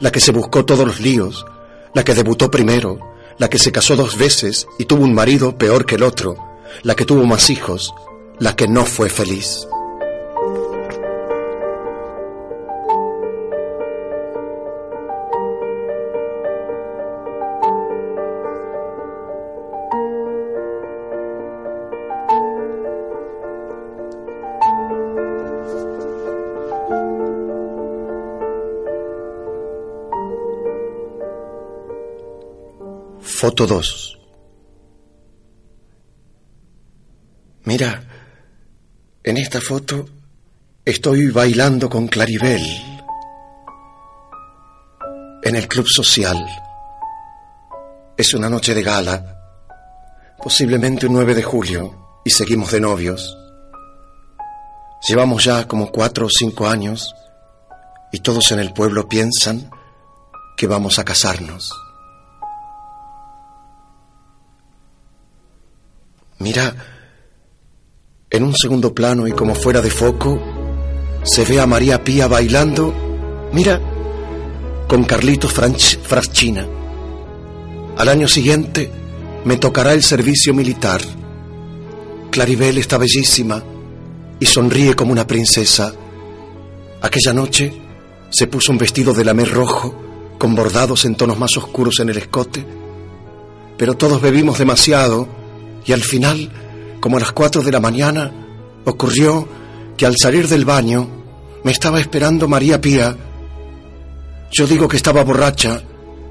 la 0.00 0.10
que 0.10 0.20
se 0.20 0.32
buscó 0.32 0.64
todos 0.64 0.86
los 0.86 1.00
líos, 1.00 1.44
la 1.92 2.02
que 2.02 2.14
debutó 2.14 2.50
primero, 2.50 2.98
la 3.36 3.50
que 3.50 3.58
se 3.58 3.72
casó 3.72 3.94
dos 3.94 4.16
veces 4.16 4.66
y 4.78 4.86
tuvo 4.86 5.04
un 5.04 5.12
marido 5.12 5.58
peor 5.58 5.84
que 5.84 5.96
el 5.96 6.02
otro, 6.02 6.51
la 6.82 6.94
que 6.94 7.04
tuvo 7.04 7.24
más 7.24 7.50
hijos, 7.50 7.94
la 8.38 8.56
que 8.56 8.68
no 8.68 8.84
fue 8.84 9.08
feliz. 9.08 9.66
Foto 33.42 33.66
2. 33.66 34.21
Mira, 37.64 38.02
en 39.22 39.36
esta 39.36 39.60
foto 39.60 40.08
estoy 40.84 41.30
bailando 41.30 41.88
con 41.88 42.08
Claribel 42.08 42.60
en 45.44 45.56
el 45.56 45.68
club 45.68 45.86
social. 45.88 46.44
Es 48.16 48.34
una 48.34 48.48
noche 48.48 48.74
de 48.74 48.82
gala, 48.82 49.38
posiblemente 50.42 51.06
un 51.06 51.12
9 51.12 51.36
de 51.36 51.42
julio, 51.44 52.20
y 52.24 52.30
seguimos 52.30 52.72
de 52.72 52.80
novios. 52.80 53.38
Llevamos 55.06 55.44
ya 55.44 55.68
como 55.68 55.92
cuatro 55.92 56.26
o 56.26 56.30
cinco 56.30 56.66
años 56.66 57.14
y 58.10 58.20
todos 58.20 58.50
en 58.50 58.58
el 58.58 58.72
pueblo 58.72 59.08
piensan 59.08 59.70
que 60.56 60.66
vamos 60.66 60.98
a 60.98 61.04
casarnos. 61.04 61.72
Mira, 66.38 66.74
en 68.32 68.42
un 68.42 68.56
segundo 68.56 68.94
plano 68.94 69.28
y 69.28 69.32
como 69.32 69.54
fuera 69.54 69.82
de 69.82 69.90
foco, 69.90 70.40
se 71.22 71.44
ve 71.44 71.60
a 71.60 71.66
María 71.66 72.02
Pía 72.02 72.26
bailando, 72.26 72.92
mira, 73.52 73.78
con 74.88 75.04
Carlitos 75.04 75.52
Fraschina. 75.52 76.66
Al 77.98 78.08
año 78.08 78.26
siguiente 78.26 78.90
me 79.44 79.58
tocará 79.58 79.92
el 79.92 80.02
servicio 80.02 80.54
militar. 80.54 81.02
Claribel 82.30 82.78
está 82.78 82.96
bellísima 82.96 83.62
y 84.40 84.46
sonríe 84.46 84.94
como 84.94 85.12
una 85.12 85.26
princesa. 85.26 85.92
Aquella 87.02 87.34
noche 87.34 87.72
se 88.30 88.46
puso 88.46 88.72
un 88.72 88.78
vestido 88.78 89.12
de 89.12 89.24
lamé 89.26 89.44
rojo 89.44 89.94
con 90.38 90.54
bordados 90.54 91.04
en 91.04 91.16
tonos 91.16 91.38
más 91.38 91.56
oscuros 91.58 92.00
en 92.00 92.08
el 92.08 92.16
escote, 92.16 92.64
pero 93.76 93.94
todos 93.94 94.22
bebimos 94.22 94.58
demasiado 94.58 95.28
y 95.84 95.92
al 95.92 96.02
final, 96.02 96.50
como 97.02 97.16
a 97.16 97.20
las 97.20 97.32
cuatro 97.32 97.62
de 97.62 97.72
la 97.72 97.80
mañana, 97.80 98.30
ocurrió 98.84 99.48
que 99.96 100.06
al 100.06 100.14
salir 100.16 100.46
del 100.46 100.64
baño 100.64 101.10
me 101.64 101.72
estaba 101.72 101.98
esperando 101.98 102.46
María 102.46 102.80
Pía. 102.80 103.16
Yo 104.52 104.68
digo 104.68 104.86
que 104.86 104.98
estaba 104.98 105.24
borracha, 105.24 105.82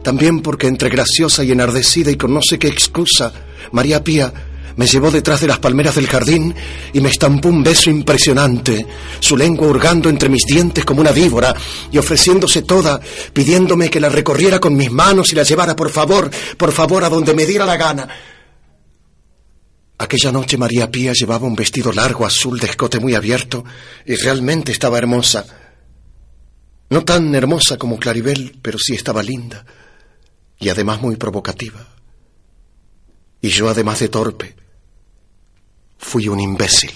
también 0.01 0.39
porque 0.39 0.67
entre 0.67 0.87
graciosa 0.87 1.43
y 1.43 1.51
enardecida 1.51 2.09
y 2.09 2.15
con 2.15 2.33
no 2.33 2.39
sé 2.41 2.57
qué 2.57 2.69
excusa, 2.69 3.33
María 3.73 4.01
Pía 4.01 4.31
me 4.77 4.87
llevó 4.87 5.11
detrás 5.11 5.41
de 5.41 5.47
las 5.47 5.59
palmeras 5.59 5.95
del 5.95 6.07
jardín 6.07 6.55
y 6.93 7.01
me 7.01 7.09
estampó 7.09 7.49
un 7.49 7.63
beso 7.63 7.89
impresionante, 7.89 8.87
su 9.19 9.35
lengua 9.35 9.67
hurgando 9.67 10.07
entre 10.07 10.29
mis 10.29 10.45
dientes 10.45 10.85
como 10.85 11.01
una 11.01 11.11
víbora 11.11 11.53
y 11.91 11.97
ofreciéndose 11.97 12.61
toda, 12.61 13.01
pidiéndome 13.33 13.89
que 13.89 13.99
la 13.99 14.07
recorriera 14.07 14.59
con 14.59 14.77
mis 14.77 14.89
manos 14.89 15.33
y 15.33 15.35
la 15.35 15.43
llevara 15.43 15.75
por 15.75 15.89
favor, 15.89 16.31
por 16.55 16.71
favor, 16.71 17.03
a 17.03 17.09
donde 17.09 17.33
me 17.33 17.45
diera 17.45 17.65
la 17.65 17.75
gana. 17.75 18.07
Aquella 20.01 20.31
noche 20.31 20.57
María 20.57 20.89
Pía 20.89 21.13
llevaba 21.13 21.45
un 21.45 21.55
vestido 21.55 21.91
largo 21.91 22.25
azul 22.25 22.59
de 22.59 22.65
escote 22.65 22.99
muy 22.99 23.13
abierto 23.13 23.63
y 24.03 24.15
realmente 24.15 24.71
estaba 24.71 24.97
hermosa. 24.97 25.45
No 26.89 27.05
tan 27.05 27.35
hermosa 27.35 27.77
como 27.77 27.99
Claribel, 27.99 28.57
pero 28.63 28.79
sí 28.79 28.95
estaba 28.95 29.21
linda 29.21 29.63
y 30.57 30.69
además 30.69 31.03
muy 31.03 31.17
provocativa. 31.17 31.87
Y 33.41 33.49
yo, 33.49 33.69
además 33.69 33.99
de 33.99 34.09
torpe, 34.09 34.55
fui 35.99 36.27
un 36.27 36.39
imbécil. 36.39 36.93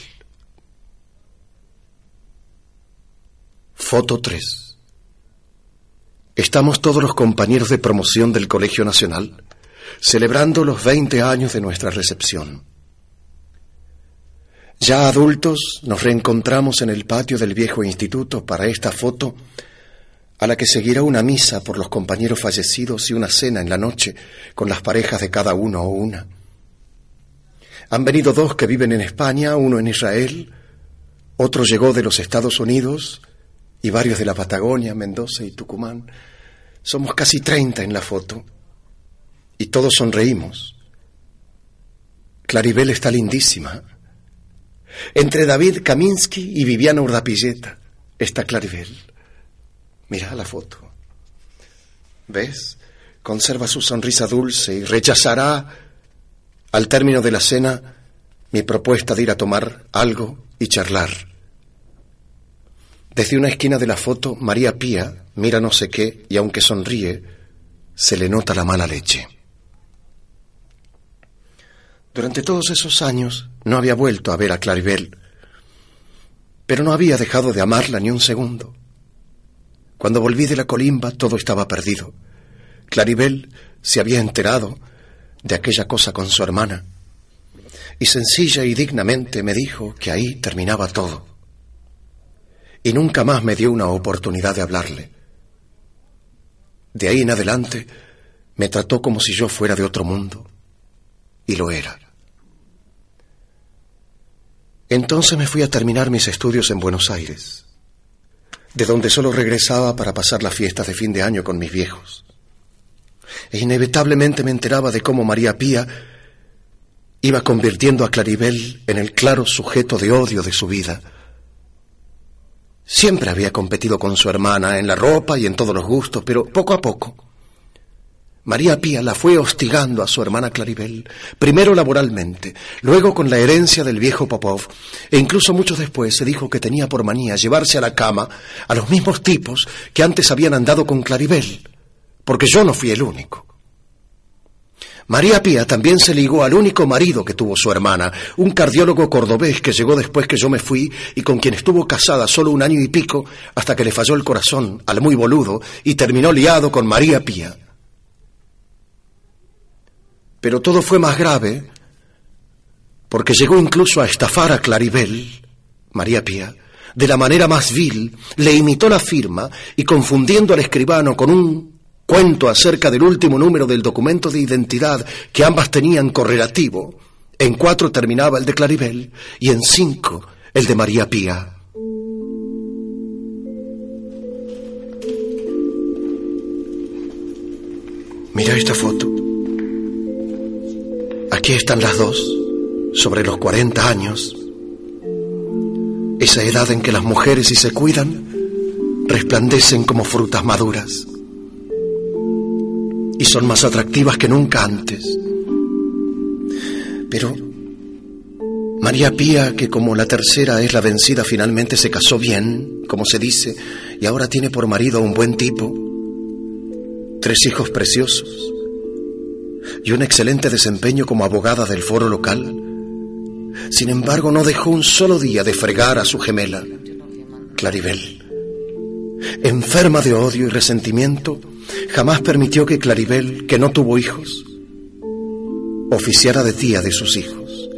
Foto 3.76 4.20
3. 4.20 4.78
Estamos 6.36 6.82
todos 6.82 7.04
los 7.04 7.14
compañeros 7.14 7.70
de 7.70 7.78
promoción 7.78 8.34
del 8.34 8.48
Colegio 8.48 8.84
Nacional 8.84 9.44
celebrando 10.02 10.66
los 10.66 10.84
20 10.84 11.22
años 11.22 11.54
de 11.54 11.62
nuestra 11.62 11.92
recepción. 11.92 12.75
Ya 14.80 15.08
adultos 15.08 15.80
nos 15.84 16.04
reencontramos 16.04 16.82
en 16.82 16.90
el 16.90 17.06
patio 17.06 17.38
del 17.38 17.54
viejo 17.54 17.84
instituto 17.84 18.46
para 18.46 18.68
esta 18.68 18.92
foto, 18.92 19.36
a 20.38 20.48
la 20.48 20.58
que 20.58 20.66
seguirá 20.66 21.02
una 21.02 21.24
misa 21.24 21.64
por 21.64 21.78
los 21.78 21.90
compañeros 21.90 22.42
fallecidos 22.42 23.10
y 23.10 23.14
una 23.14 23.30
cena 23.30 23.62
en 23.62 23.70
la 23.70 23.78
noche 23.78 24.16
con 24.54 24.68
las 24.68 24.82
parejas 24.82 25.22
de 25.22 25.30
cada 25.30 25.54
uno 25.54 25.82
o 25.82 25.90
una. 25.90 26.28
Han 27.90 28.04
venido 28.04 28.34
dos 28.34 28.56
que 28.56 28.68
viven 28.68 28.92
en 28.92 29.02
España, 29.02 29.56
uno 29.56 29.80
en 29.80 29.88
Israel, 29.88 30.52
otro 31.38 31.64
llegó 31.64 31.94
de 31.94 32.04
los 32.04 32.20
Estados 32.20 32.60
Unidos 32.60 33.22
y 33.82 33.90
varios 33.90 34.20
de 34.20 34.26
la 34.26 34.34
Patagonia, 34.34 34.94
Mendoza 34.94 35.44
y 35.44 35.52
Tucumán. 35.52 36.12
Somos 36.82 37.14
casi 37.16 37.40
treinta 37.40 37.84
en 37.84 37.94
la 37.94 38.02
foto 38.02 38.44
y 39.58 39.68
todos 39.68 39.94
sonreímos. 39.96 40.76
Claribel 42.44 42.90
está 42.90 43.10
lindísima 43.10 43.95
entre 45.14 45.46
David 45.46 45.82
Kaminsky 45.84 46.60
y 46.60 46.64
Viviana 46.64 47.02
Urdapilleta 47.02 47.78
está 48.18 48.44
Claribel. 48.44 48.90
Mira 50.10 50.34
la 50.36 50.46
foto. 50.46 50.78
¿Ves? 52.28 52.78
Conserva 53.22 53.68
su 53.68 53.82
sonrisa 53.82 54.28
dulce 54.28 54.74
y 54.76 54.84
rechazará 54.84 55.68
al 56.72 56.88
término 56.88 57.22
de 57.22 57.32
la 57.32 57.40
cena 57.40 57.96
mi 58.52 58.62
propuesta 58.64 59.16
de 59.16 59.24
ir 59.24 59.32
a 59.32 59.38
tomar 59.38 59.86
algo 59.92 60.46
y 60.60 60.68
charlar. 60.68 61.10
Desde 63.14 63.38
una 63.38 63.48
esquina 63.48 63.78
de 63.78 63.88
la 63.88 63.98
foto, 63.98 64.36
María 64.36 64.78
Pía 64.78 65.26
mira 65.36 65.60
no 65.60 65.72
sé 65.72 65.90
qué 65.90 66.26
y 66.30 66.38
aunque 66.38 66.62
sonríe, 66.62 67.24
se 67.96 68.18
le 68.18 68.30
nota 68.30 68.54
la 68.54 68.66
mala 68.66 68.86
leche. 68.86 69.28
Durante 72.14 72.44
todos 72.44 72.70
esos 72.70 73.02
años 73.02 73.50
no 73.66 73.78
había 73.78 73.96
vuelto 73.96 74.32
a 74.32 74.38
ver 74.38 74.52
a 74.52 74.60
Claribel, 74.60 75.18
pero 76.66 76.84
no 76.84 76.94
había 76.94 77.18
dejado 77.18 77.52
de 77.52 77.62
amarla 77.62 78.00
ni 78.00 78.10
un 78.10 78.22
segundo. 78.22 78.74
Cuando 79.98 80.22
volví 80.22 80.46
de 80.46 80.56
la 80.56 80.66
colimba 80.66 81.12
todo 81.12 81.36
estaba 81.36 81.68
perdido. 81.68 82.14
Claribel 82.86 83.50
se 83.82 84.00
había 84.00 84.20
enterado 84.20 84.80
de 85.44 85.56
aquella 85.56 85.88
cosa 85.88 86.14
con 86.14 86.28
su 86.28 86.44
hermana 86.44 86.86
y 88.00 88.06
sencilla 88.06 88.64
y 88.66 88.74
dignamente 88.74 89.44
me 89.44 89.54
dijo 89.54 89.96
que 89.96 90.12
ahí 90.12 90.36
terminaba 90.36 90.88
todo. 90.88 91.26
Y 92.84 92.94
nunca 92.94 93.24
más 93.24 93.44
me 93.44 93.56
dio 93.56 93.72
una 93.72 93.88
oportunidad 93.88 94.56
de 94.56 94.62
hablarle. 94.62 95.12
De 96.94 97.08
ahí 97.08 97.22
en 97.22 97.32
adelante 97.32 97.88
me 98.58 98.70
trató 98.70 99.02
como 99.02 99.20
si 99.20 99.34
yo 99.34 99.50
fuera 99.50 99.76
de 99.76 99.84
otro 99.84 100.04
mundo, 100.04 100.48
y 101.48 101.56
lo 101.56 101.72
era. 101.72 102.05
Entonces 104.90 105.38
me 105.38 105.48
fui 105.48 105.64
a 105.64 105.70
terminar 105.70 106.10
mis 106.10 106.28
estudios 106.28 106.70
en 106.70 106.80
Buenos 106.80 107.10
Aires, 107.10 107.66
de 108.74 108.86
donde 108.86 109.10
solo 109.10 109.32
regresaba 109.32 109.96
para 109.96 110.14
pasar 110.14 110.44
las 110.44 110.54
fiestas 110.54 110.88
de 110.88 110.94
fin 110.94 111.12
de 111.12 111.24
año 111.24 111.44
con 111.44 111.58
mis 111.58 111.72
viejos. 111.72 112.26
E 113.52 113.58
inevitablemente 113.58 114.44
me 114.44 114.52
enteraba 114.52 114.92
de 114.92 115.02
cómo 115.02 115.24
María 115.24 115.58
Pía 115.58 115.88
iba 117.22 117.42
convirtiendo 117.42 118.06
a 118.06 118.12
Claribel 118.12 118.84
en 118.86 119.00
el 119.00 119.14
claro 119.14 119.48
sujeto 119.48 119.98
de 119.98 120.12
odio 120.12 120.44
de 120.44 120.52
su 120.52 120.68
vida. 120.68 121.02
Siempre 122.86 123.32
había 123.32 123.52
competido 123.52 123.98
con 123.98 124.16
su 124.16 124.30
hermana 124.30 124.78
en 124.78 124.86
la 124.86 124.96
ropa 124.96 125.40
y 125.40 125.48
en 125.48 125.56
todos 125.56 125.74
los 125.74 125.86
gustos, 125.86 126.24
pero 126.24 126.46
poco 126.46 126.74
a 126.74 126.82
poco 126.82 127.25
María 128.46 128.80
Pía 128.80 129.02
la 129.02 129.16
fue 129.16 129.40
hostigando 129.40 130.04
a 130.04 130.08
su 130.08 130.22
hermana 130.22 130.52
Claribel, 130.52 131.10
primero 131.40 131.74
laboralmente, 131.74 132.54
luego 132.82 133.12
con 133.12 133.28
la 133.28 133.40
herencia 133.40 133.84
del 133.84 133.98
viejo 133.98 134.28
Popov, 134.28 134.68
e 135.10 135.18
incluso 135.18 135.52
mucho 135.52 135.76
después 135.76 136.16
se 136.16 136.26
dijo 136.26 136.48
que 136.48 136.60
tenía 136.60 136.88
por 136.88 137.04
manía 137.04 137.36
llevarse 137.38 137.80
a 137.80 137.82
la 137.82 137.96
cama 137.96 138.30
a 138.68 138.76
los 138.76 138.88
mismos 138.92 139.24
tipos 139.24 139.68
que 139.94 140.04
antes 140.04 140.30
habían 140.30 140.54
andado 140.54 140.86
con 140.86 141.02
Claribel, 141.02 141.68
porque 142.24 142.46
yo 142.48 142.64
no 142.64 142.76
fui 142.76 142.92
el 142.92 143.02
único. 143.02 143.48
María 145.08 145.42
Pía 145.42 145.66
también 145.66 145.98
se 145.98 146.14
ligó 146.14 146.44
al 146.44 146.54
único 146.54 146.86
marido 146.86 147.26
que 147.26 147.34
tuvo 147.34 147.56
su 147.56 147.72
hermana, 147.72 148.14
un 148.38 148.52
cardiólogo 148.52 149.10
cordobés 149.10 149.60
que 149.60 149.72
llegó 149.72 149.96
después 149.96 150.28
que 150.28 150.38
yo 150.38 150.52
me 150.52 150.60
fui 150.60 150.92
y 151.16 151.24
con 151.24 151.40
quien 151.40 151.56
estuvo 151.56 151.88
casada 151.88 152.28
solo 152.28 152.52
un 152.52 152.62
año 152.62 152.80
y 152.80 152.90
pico 152.90 153.26
hasta 153.56 153.76
que 153.76 153.84
le 153.84 153.92
falló 153.92 154.14
el 154.14 154.24
corazón 154.24 154.84
al 154.86 155.02
muy 155.02 155.16
boludo 155.16 155.62
y 155.84 155.96
terminó 155.96 156.32
liado 156.32 156.72
con 156.72 156.86
María 156.86 157.22
Pía. 157.22 157.58
Pero 160.46 160.62
todo 160.62 160.84
fue 160.84 161.00
más 161.00 161.18
grave 161.18 161.72
porque 163.10 163.34
llegó 163.34 163.58
incluso 163.58 164.00
a 164.00 164.06
estafar 164.06 164.52
a 164.52 164.60
Claribel, 164.60 165.42
María 165.94 166.24
Pía, 166.24 166.56
de 166.94 167.08
la 167.08 167.18
manera 167.18 167.48
más 167.48 167.74
vil, 167.74 168.16
le 168.36 168.54
imitó 168.54 168.88
la 168.88 169.00
firma 169.00 169.50
y 169.76 169.84
confundiendo 169.84 170.54
al 170.54 170.60
escribano 170.60 171.18
con 171.18 171.32
un 171.32 171.80
cuento 172.06 172.48
acerca 172.48 172.92
del 172.92 173.02
último 173.02 173.40
número 173.40 173.66
del 173.66 173.82
documento 173.82 174.30
de 174.30 174.42
identidad 174.42 175.04
que 175.34 175.44
ambas 175.44 175.72
tenían 175.72 176.12
correlativo, 176.12 176.94
en 177.40 177.56
cuatro 177.56 177.92
terminaba 177.92 178.38
el 178.38 178.46
de 178.46 178.54
Claribel 178.54 179.12
y 179.40 179.50
en 179.50 179.64
cinco 179.64 180.28
el 180.54 180.68
de 180.68 180.76
María 180.76 181.10
Pía. 181.10 181.56
Mira 188.36 188.56
esta 188.56 188.76
foto. 188.76 189.15
Aquí 191.32 191.54
están 191.54 191.82
las 191.82 191.98
dos, 191.98 192.24
sobre 192.94 193.24
los 193.24 193.38
40 193.38 193.90
años. 193.90 194.36
Esa 196.20 196.44
edad 196.44 196.70
en 196.72 196.82
que 196.82 196.92
las 196.92 197.04
mujeres, 197.04 197.48
si 197.48 197.56
se 197.56 197.72
cuidan, 197.72 198.26
resplandecen 199.08 199.84
como 199.84 200.04
frutas 200.04 200.44
maduras. 200.46 201.08
Y 203.18 203.26
son 203.26 203.48
más 203.48 203.64
atractivas 203.64 204.18
que 204.18 204.30
nunca 204.30 204.64
antes. 204.64 205.18
Pero 207.10 207.36
María 208.82 209.12
Pía, 209.12 209.56
que 209.56 209.70
como 209.70 209.96
la 209.96 210.06
tercera 210.06 210.62
es 210.62 210.74
la 210.74 210.82
vencida, 210.82 211.24
finalmente 211.24 211.76
se 211.76 211.90
casó 211.90 212.20
bien, 212.20 212.84
como 212.88 213.04
se 213.04 213.18
dice, 213.18 213.56
y 214.00 214.06
ahora 214.06 214.28
tiene 214.28 214.52
por 214.52 214.68
marido 214.68 215.00
a 215.00 215.02
un 215.02 215.14
buen 215.14 215.36
tipo, 215.36 215.74
tres 217.20 217.46
hijos 217.48 217.72
preciosos 217.72 218.55
y 219.84 219.92
un 219.92 220.02
excelente 220.02 220.50
desempeño 220.50 221.06
como 221.06 221.26
abogada 221.26 221.66
del 221.66 221.82
foro 221.82 222.10
local. 222.10 222.44
Sin 223.70 223.90
embargo, 223.90 224.32
no 224.32 224.44
dejó 224.44 224.70
un 224.70 224.84
solo 224.84 225.20
día 225.20 225.44
de 225.44 225.54
fregar 225.54 225.98
a 225.98 226.06
su 226.06 226.20
gemela, 226.20 226.64
Claribel. 227.56 228.22
Enferma 229.44 230.02
de 230.02 230.14
odio 230.14 230.48
y 230.48 230.50
resentimiento, 230.50 231.40
jamás 231.90 232.22
permitió 232.22 232.66
que 232.66 232.80
Claribel, 232.80 233.46
que 233.48 233.58
no 233.58 233.72
tuvo 233.72 233.98
hijos, 233.98 234.46
oficiara 235.92 236.44
de 236.44 236.54
tía 236.54 236.82
de 236.82 236.92
sus 236.92 237.16
hijos. 237.18 237.70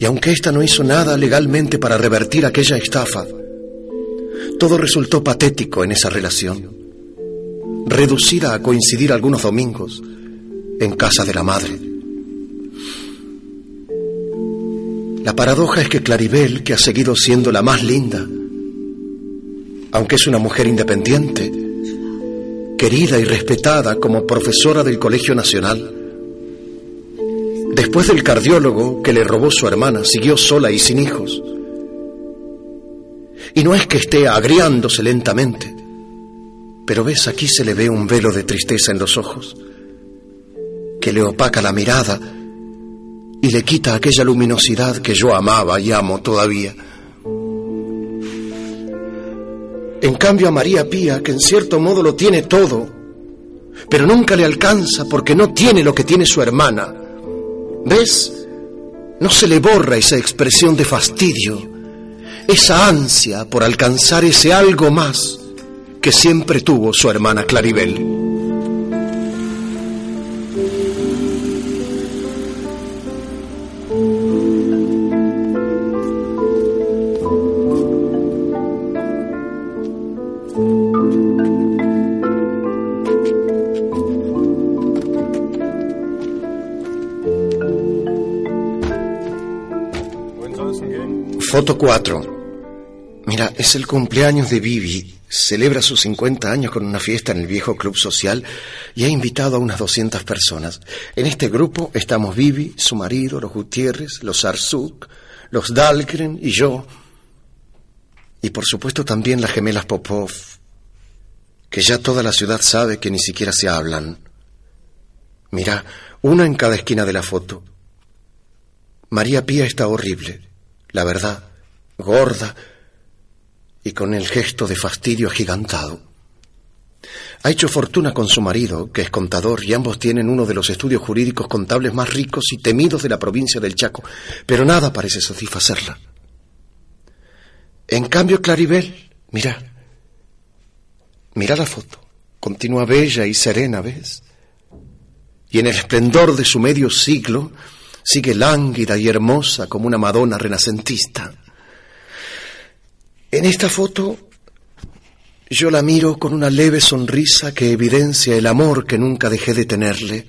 Y 0.00 0.04
aunque 0.04 0.30
ésta 0.30 0.52
no 0.52 0.62
hizo 0.62 0.84
nada 0.84 1.16
legalmente 1.16 1.78
para 1.78 1.98
revertir 1.98 2.46
aquella 2.46 2.76
estafa, 2.76 3.26
todo 4.60 4.78
resultó 4.78 5.24
patético 5.24 5.82
en 5.82 5.92
esa 5.92 6.08
relación 6.08 6.77
reducida 7.90 8.54
a 8.54 8.62
coincidir 8.62 9.12
algunos 9.12 9.42
domingos 9.42 10.02
en 10.80 10.92
casa 10.96 11.24
de 11.24 11.34
la 11.34 11.42
madre. 11.42 11.78
La 15.24 15.34
paradoja 15.36 15.82
es 15.82 15.88
que 15.88 16.02
Claribel, 16.02 16.62
que 16.62 16.72
ha 16.72 16.78
seguido 16.78 17.14
siendo 17.14 17.52
la 17.52 17.62
más 17.62 17.82
linda, 17.82 18.26
aunque 19.92 20.16
es 20.16 20.26
una 20.26 20.38
mujer 20.38 20.66
independiente, 20.66 21.52
querida 22.78 23.18
y 23.18 23.24
respetada 23.24 23.96
como 23.96 24.26
profesora 24.26 24.82
del 24.84 24.98
Colegio 24.98 25.34
Nacional, 25.34 25.94
después 27.74 28.06
del 28.06 28.22
cardiólogo 28.22 29.02
que 29.02 29.12
le 29.12 29.24
robó 29.24 29.50
su 29.50 29.66
hermana, 29.66 30.04
siguió 30.04 30.36
sola 30.36 30.70
y 30.70 30.78
sin 30.78 30.98
hijos. 30.98 31.42
Y 33.54 33.64
no 33.64 33.74
es 33.74 33.86
que 33.86 33.98
esté 33.98 34.28
agriándose 34.28 35.02
lentamente, 35.02 35.74
pero 36.88 37.04
ves, 37.04 37.28
aquí 37.28 37.46
se 37.46 37.66
le 37.66 37.74
ve 37.74 37.90
un 37.90 38.06
velo 38.06 38.32
de 38.32 38.44
tristeza 38.44 38.92
en 38.92 38.98
los 38.98 39.18
ojos, 39.18 39.54
que 40.98 41.12
le 41.12 41.20
opaca 41.20 41.60
la 41.60 41.70
mirada 41.70 42.18
y 43.42 43.50
le 43.50 43.62
quita 43.62 43.94
aquella 43.94 44.24
luminosidad 44.24 44.96
que 44.96 45.12
yo 45.12 45.34
amaba 45.34 45.78
y 45.78 45.92
amo 45.92 46.22
todavía. 46.22 46.74
En 50.00 50.14
cambio 50.14 50.48
a 50.48 50.50
María 50.50 50.88
Pía, 50.88 51.22
que 51.22 51.32
en 51.32 51.40
cierto 51.40 51.78
modo 51.78 52.02
lo 52.02 52.14
tiene 52.14 52.44
todo, 52.44 52.88
pero 53.90 54.06
nunca 54.06 54.34
le 54.34 54.46
alcanza 54.46 55.04
porque 55.04 55.34
no 55.34 55.52
tiene 55.52 55.84
lo 55.84 55.94
que 55.94 56.04
tiene 56.04 56.24
su 56.24 56.40
hermana. 56.40 56.94
¿Ves? 57.84 58.32
No 59.20 59.28
se 59.28 59.46
le 59.46 59.58
borra 59.58 59.98
esa 59.98 60.16
expresión 60.16 60.74
de 60.74 60.86
fastidio, 60.86 61.68
esa 62.46 62.88
ansia 62.88 63.44
por 63.44 63.62
alcanzar 63.62 64.24
ese 64.24 64.54
algo 64.54 64.90
más 64.90 65.38
que 66.00 66.12
siempre 66.12 66.60
tuvo 66.60 66.92
su 66.92 67.10
hermana 67.10 67.44
Claribel. 67.44 68.16
Foto 91.50 91.78
4. 91.78 93.22
Mira, 93.26 93.52
es 93.56 93.74
el 93.74 93.86
cumpleaños 93.86 94.50
de 94.50 94.60
Vivi 94.60 95.17
celebra 95.28 95.82
sus 95.82 96.00
50 96.00 96.50
años 96.50 96.72
con 96.72 96.84
una 96.84 96.98
fiesta 96.98 97.32
en 97.32 97.38
el 97.38 97.46
viejo 97.46 97.76
club 97.76 97.96
social 97.96 98.44
y 98.94 99.04
ha 99.04 99.08
invitado 99.08 99.56
a 99.56 99.60
unas 99.60 99.78
200 99.78 100.24
personas. 100.24 100.80
En 101.16 101.26
este 101.26 101.48
grupo 101.48 101.90
estamos 101.94 102.34
Vivi, 102.34 102.74
su 102.76 102.96
marido, 102.96 103.40
los 103.40 103.52
Gutiérrez, 103.52 104.22
los 104.22 104.44
Arzuk, 104.44 105.08
los 105.50 105.74
Dahlgren 105.74 106.38
y 106.40 106.50
yo. 106.50 106.86
Y 108.40 108.50
por 108.50 108.64
supuesto 108.64 109.04
también 109.04 109.40
las 109.40 109.52
gemelas 109.52 109.86
Popov, 109.86 110.32
que 111.70 111.82
ya 111.82 111.98
toda 111.98 112.22
la 112.22 112.32
ciudad 112.32 112.60
sabe 112.60 112.98
que 112.98 113.10
ni 113.10 113.18
siquiera 113.18 113.52
se 113.52 113.68
hablan. 113.68 114.18
Mira, 115.50 115.84
una 116.22 116.46
en 116.46 116.54
cada 116.54 116.76
esquina 116.76 117.04
de 117.04 117.12
la 117.12 117.22
foto. 117.22 117.62
María 119.10 119.46
Pía 119.46 119.64
está 119.64 119.88
horrible, 119.88 120.42
la 120.90 121.04
verdad, 121.04 121.44
gorda, 121.96 122.54
y 123.84 123.92
con 123.92 124.14
el 124.14 124.26
gesto 124.26 124.66
de 124.66 124.76
fastidio 124.76 125.28
agigantado. 125.28 126.00
Ha 127.42 127.50
hecho 127.50 127.68
fortuna 127.68 128.12
con 128.12 128.28
su 128.28 128.40
marido, 128.40 128.90
que 128.90 129.02
es 129.02 129.10
contador, 129.10 129.64
y 129.64 129.72
ambos 129.72 129.98
tienen 129.98 130.28
uno 130.28 130.44
de 130.44 130.54
los 130.54 130.70
estudios 130.70 131.00
jurídicos 131.00 131.46
contables 131.46 131.94
más 131.94 132.12
ricos 132.12 132.52
y 132.52 132.58
temidos 132.58 133.02
de 133.02 133.08
la 133.08 133.18
provincia 133.18 133.60
del 133.60 133.76
Chaco, 133.76 134.02
pero 134.44 134.64
nada 134.64 134.92
parece 134.92 135.20
satisfacerla. 135.20 135.98
En 137.86 138.06
cambio, 138.08 138.42
Claribel, 138.42 139.10
mira, 139.30 139.56
mira 141.34 141.56
la 141.56 141.64
foto, 141.64 142.00
continúa 142.40 142.84
bella 142.84 143.24
y 143.24 143.34
serena, 143.34 143.80
¿ves? 143.80 144.22
Y 145.50 145.60
en 145.60 145.68
el 145.68 145.76
esplendor 145.76 146.36
de 146.36 146.44
su 146.44 146.58
medio 146.58 146.90
siglo 146.90 147.52
sigue 148.02 148.34
lánguida 148.34 148.98
y 148.98 149.08
hermosa 149.08 149.68
como 149.68 149.86
una 149.86 149.96
Madonna 149.96 150.36
renacentista. 150.36 151.32
En 153.30 153.44
esta 153.44 153.68
foto 153.68 154.16
yo 155.50 155.70
la 155.70 155.82
miro 155.82 156.18
con 156.18 156.32
una 156.34 156.50
leve 156.50 156.80
sonrisa 156.80 157.52
que 157.52 157.72
evidencia 157.72 158.36
el 158.36 158.46
amor 158.46 158.86
que 158.86 158.98
nunca 158.98 159.28
dejé 159.30 159.54
de 159.54 159.64
tenerle. 159.64 160.28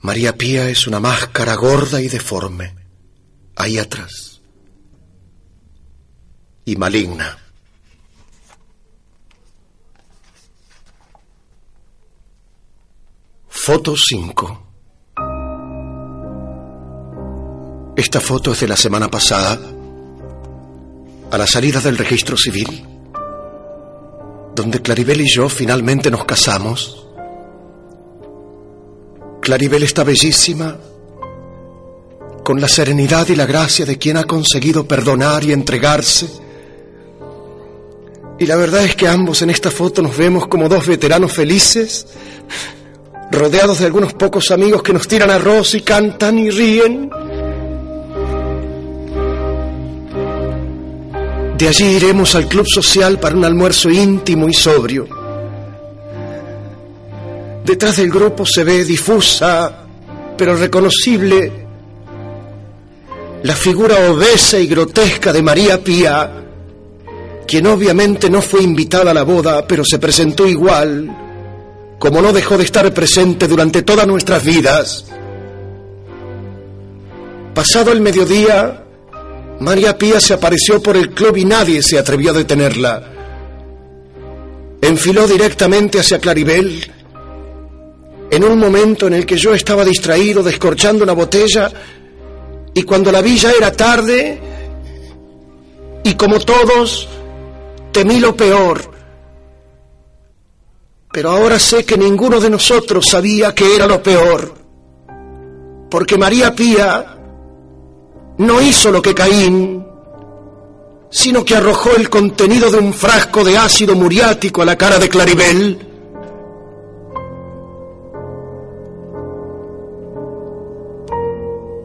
María 0.00 0.36
Pía 0.36 0.68
es 0.68 0.86
una 0.86 1.00
máscara 1.00 1.54
gorda 1.54 2.00
y 2.02 2.08
deforme, 2.08 2.74
ahí 3.56 3.78
atrás, 3.78 4.42
y 6.66 6.76
maligna. 6.76 7.38
Foto 13.48 13.94
5. 13.96 14.66
Esta 17.96 18.20
foto 18.20 18.52
es 18.52 18.60
de 18.60 18.68
la 18.68 18.76
semana 18.76 19.08
pasada, 19.08 19.73
a 21.34 21.38
la 21.38 21.46
salida 21.48 21.80
del 21.80 21.98
registro 21.98 22.36
civil, 22.36 22.86
donde 24.54 24.80
Claribel 24.80 25.20
y 25.20 25.28
yo 25.28 25.48
finalmente 25.48 26.08
nos 26.08 26.24
casamos. 26.24 27.08
Claribel 29.40 29.82
está 29.82 30.04
bellísima, 30.04 30.76
con 32.44 32.60
la 32.60 32.68
serenidad 32.68 33.26
y 33.30 33.34
la 33.34 33.46
gracia 33.46 33.84
de 33.84 33.98
quien 33.98 34.16
ha 34.16 34.24
conseguido 34.24 34.86
perdonar 34.86 35.42
y 35.42 35.52
entregarse. 35.52 36.28
Y 38.38 38.46
la 38.46 38.54
verdad 38.54 38.84
es 38.84 38.94
que 38.94 39.08
ambos 39.08 39.42
en 39.42 39.50
esta 39.50 39.72
foto 39.72 40.02
nos 40.02 40.16
vemos 40.16 40.46
como 40.46 40.68
dos 40.68 40.86
veteranos 40.86 41.32
felices, 41.32 42.06
rodeados 43.32 43.80
de 43.80 43.86
algunos 43.86 44.12
pocos 44.12 44.52
amigos 44.52 44.84
que 44.84 44.92
nos 44.92 45.08
tiran 45.08 45.30
arroz 45.30 45.74
y 45.74 45.80
cantan 45.80 46.38
y 46.38 46.50
ríen. 46.50 47.10
De 51.64 51.70
allí 51.70 51.96
iremos 51.96 52.34
al 52.34 52.46
club 52.46 52.66
social 52.68 53.18
para 53.18 53.34
un 53.34 53.42
almuerzo 53.42 53.88
íntimo 53.88 54.50
y 54.50 54.52
sobrio. 54.52 55.08
Detrás 57.64 57.96
del 57.96 58.10
grupo 58.10 58.44
se 58.44 58.64
ve 58.64 58.84
difusa, 58.84 59.86
pero 60.36 60.56
reconocible, 60.56 61.50
la 63.44 63.54
figura 63.54 64.10
obesa 64.10 64.58
y 64.58 64.66
grotesca 64.66 65.32
de 65.32 65.40
María 65.40 65.82
Pía, 65.82 66.32
quien 67.46 67.66
obviamente 67.66 68.28
no 68.28 68.42
fue 68.42 68.62
invitada 68.62 69.12
a 69.12 69.14
la 69.14 69.22
boda, 69.22 69.66
pero 69.66 69.86
se 69.86 69.98
presentó 69.98 70.46
igual, 70.46 71.16
como 71.98 72.20
no 72.20 72.34
dejó 72.34 72.58
de 72.58 72.64
estar 72.64 72.92
presente 72.92 73.48
durante 73.48 73.80
todas 73.80 74.06
nuestras 74.06 74.44
vidas. 74.44 75.06
Pasado 77.54 77.90
el 77.90 78.02
mediodía, 78.02 78.83
María 79.60 79.96
Pía 79.96 80.20
se 80.20 80.34
apareció 80.34 80.82
por 80.82 80.96
el 80.96 81.10
club 81.10 81.36
y 81.36 81.44
nadie 81.44 81.82
se 81.82 81.98
atrevió 81.98 82.30
a 82.30 82.34
detenerla. 82.34 83.02
Enfiló 84.80 85.26
directamente 85.26 86.00
hacia 86.00 86.18
Claribel. 86.18 86.90
En 88.30 88.44
un 88.44 88.58
momento 88.58 89.06
en 89.06 89.14
el 89.14 89.24
que 89.24 89.36
yo 89.36 89.54
estaba 89.54 89.84
distraído 89.84 90.42
descorchando 90.42 91.04
una 91.04 91.12
botella 91.12 91.70
y 92.74 92.82
cuando 92.82 93.12
la 93.12 93.22
vi 93.22 93.38
ya 93.38 93.52
era 93.52 93.70
tarde 93.70 94.40
y 96.02 96.14
como 96.14 96.40
todos 96.40 97.08
temí 97.92 98.18
lo 98.18 98.36
peor. 98.36 98.92
Pero 101.12 101.30
ahora 101.30 101.60
sé 101.60 101.84
que 101.84 101.96
ninguno 101.96 102.40
de 102.40 102.50
nosotros 102.50 103.06
sabía 103.06 103.54
que 103.54 103.76
era 103.76 103.86
lo 103.86 104.02
peor. 104.02 104.52
Porque 105.88 106.18
María 106.18 106.52
Pía 106.54 107.13
no 108.38 108.60
hizo 108.60 108.90
lo 108.90 109.00
que 109.00 109.14
Caín, 109.14 109.84
sino 111.10 111.44
que 111.44 111.56
arrojó 111.56 111.90
el 111.96 112.10
contenido 112.10 112.70
de 112.70 112.78
un 112.78 112.92
frasco 112.92 113.44
de 113.44 113.56
ácido 113.56 113.94
muriático 113.94 114.62
a 114.62 114.64
la 114.64 114.76
cara 114.76 114.98
de 114.98 115.08
Claribel. 115.08 115.78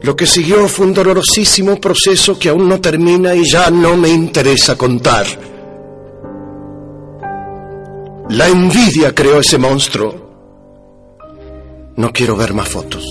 Lo 0.02 0.16
que 0.16 0.26
siguió 0.26 0.68
fue 0.68 0.88
un 0.88 0.94
dolorosísimo 0.94 1.80
proceso 1.80 2.40
que 2.40 2.50
aún 2.50 2.68
no 2.68 2.80
termina 2.82 3.36
y 3.36 3.44
ya 3.48 3.70
no 3.70 3.96
me 3.96 4.10
interesa 4.10 4.76
contar. 4.76 5.28
La 8.30 8.48
envidia 8.48 9.14
creó 9.14 9.40
ese 9.40 9.58
monstruo. 9.58 10.30
No 11.98 12.12
quiero 12.14 12.36
ver 12.38 12.54
más 12.54 12.70
fotos. 12.70 13.04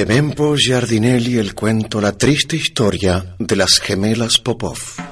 De 0.00 0.06
Mempo 0.06 0.56
Giardinelli 0.56 1.36
el 1.36 1.54
cuento 1.54 2.00
La 2.00 2.12
triste 2.12 2.56
historia 2.56 3.36
de 3.38 3.54
las 3.54 3.78
gemelas 3.80 4.38
Popov. 4.38 5.09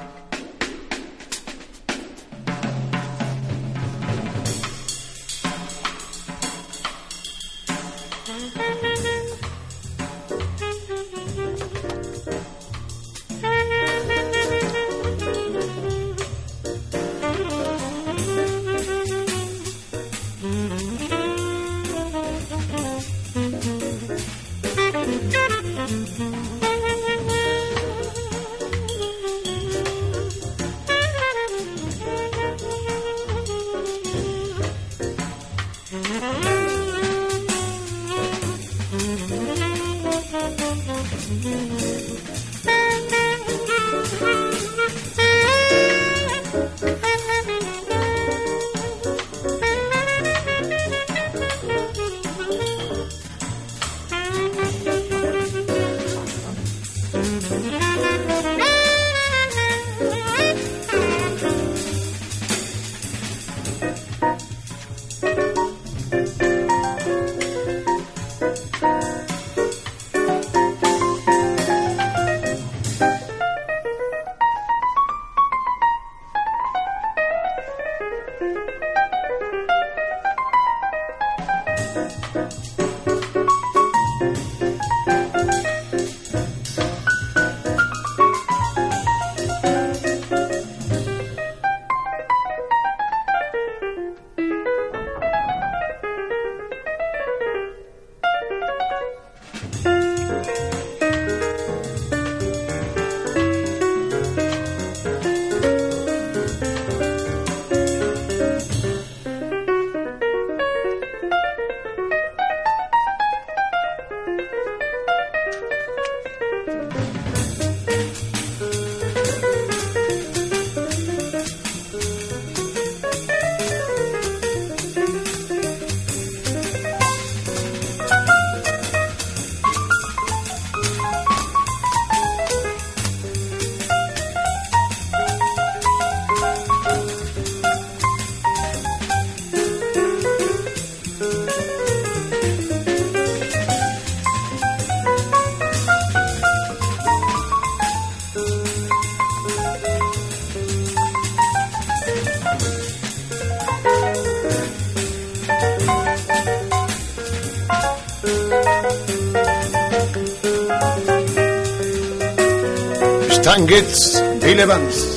Bill 163.79 164.59
Evans. 164.59 165.07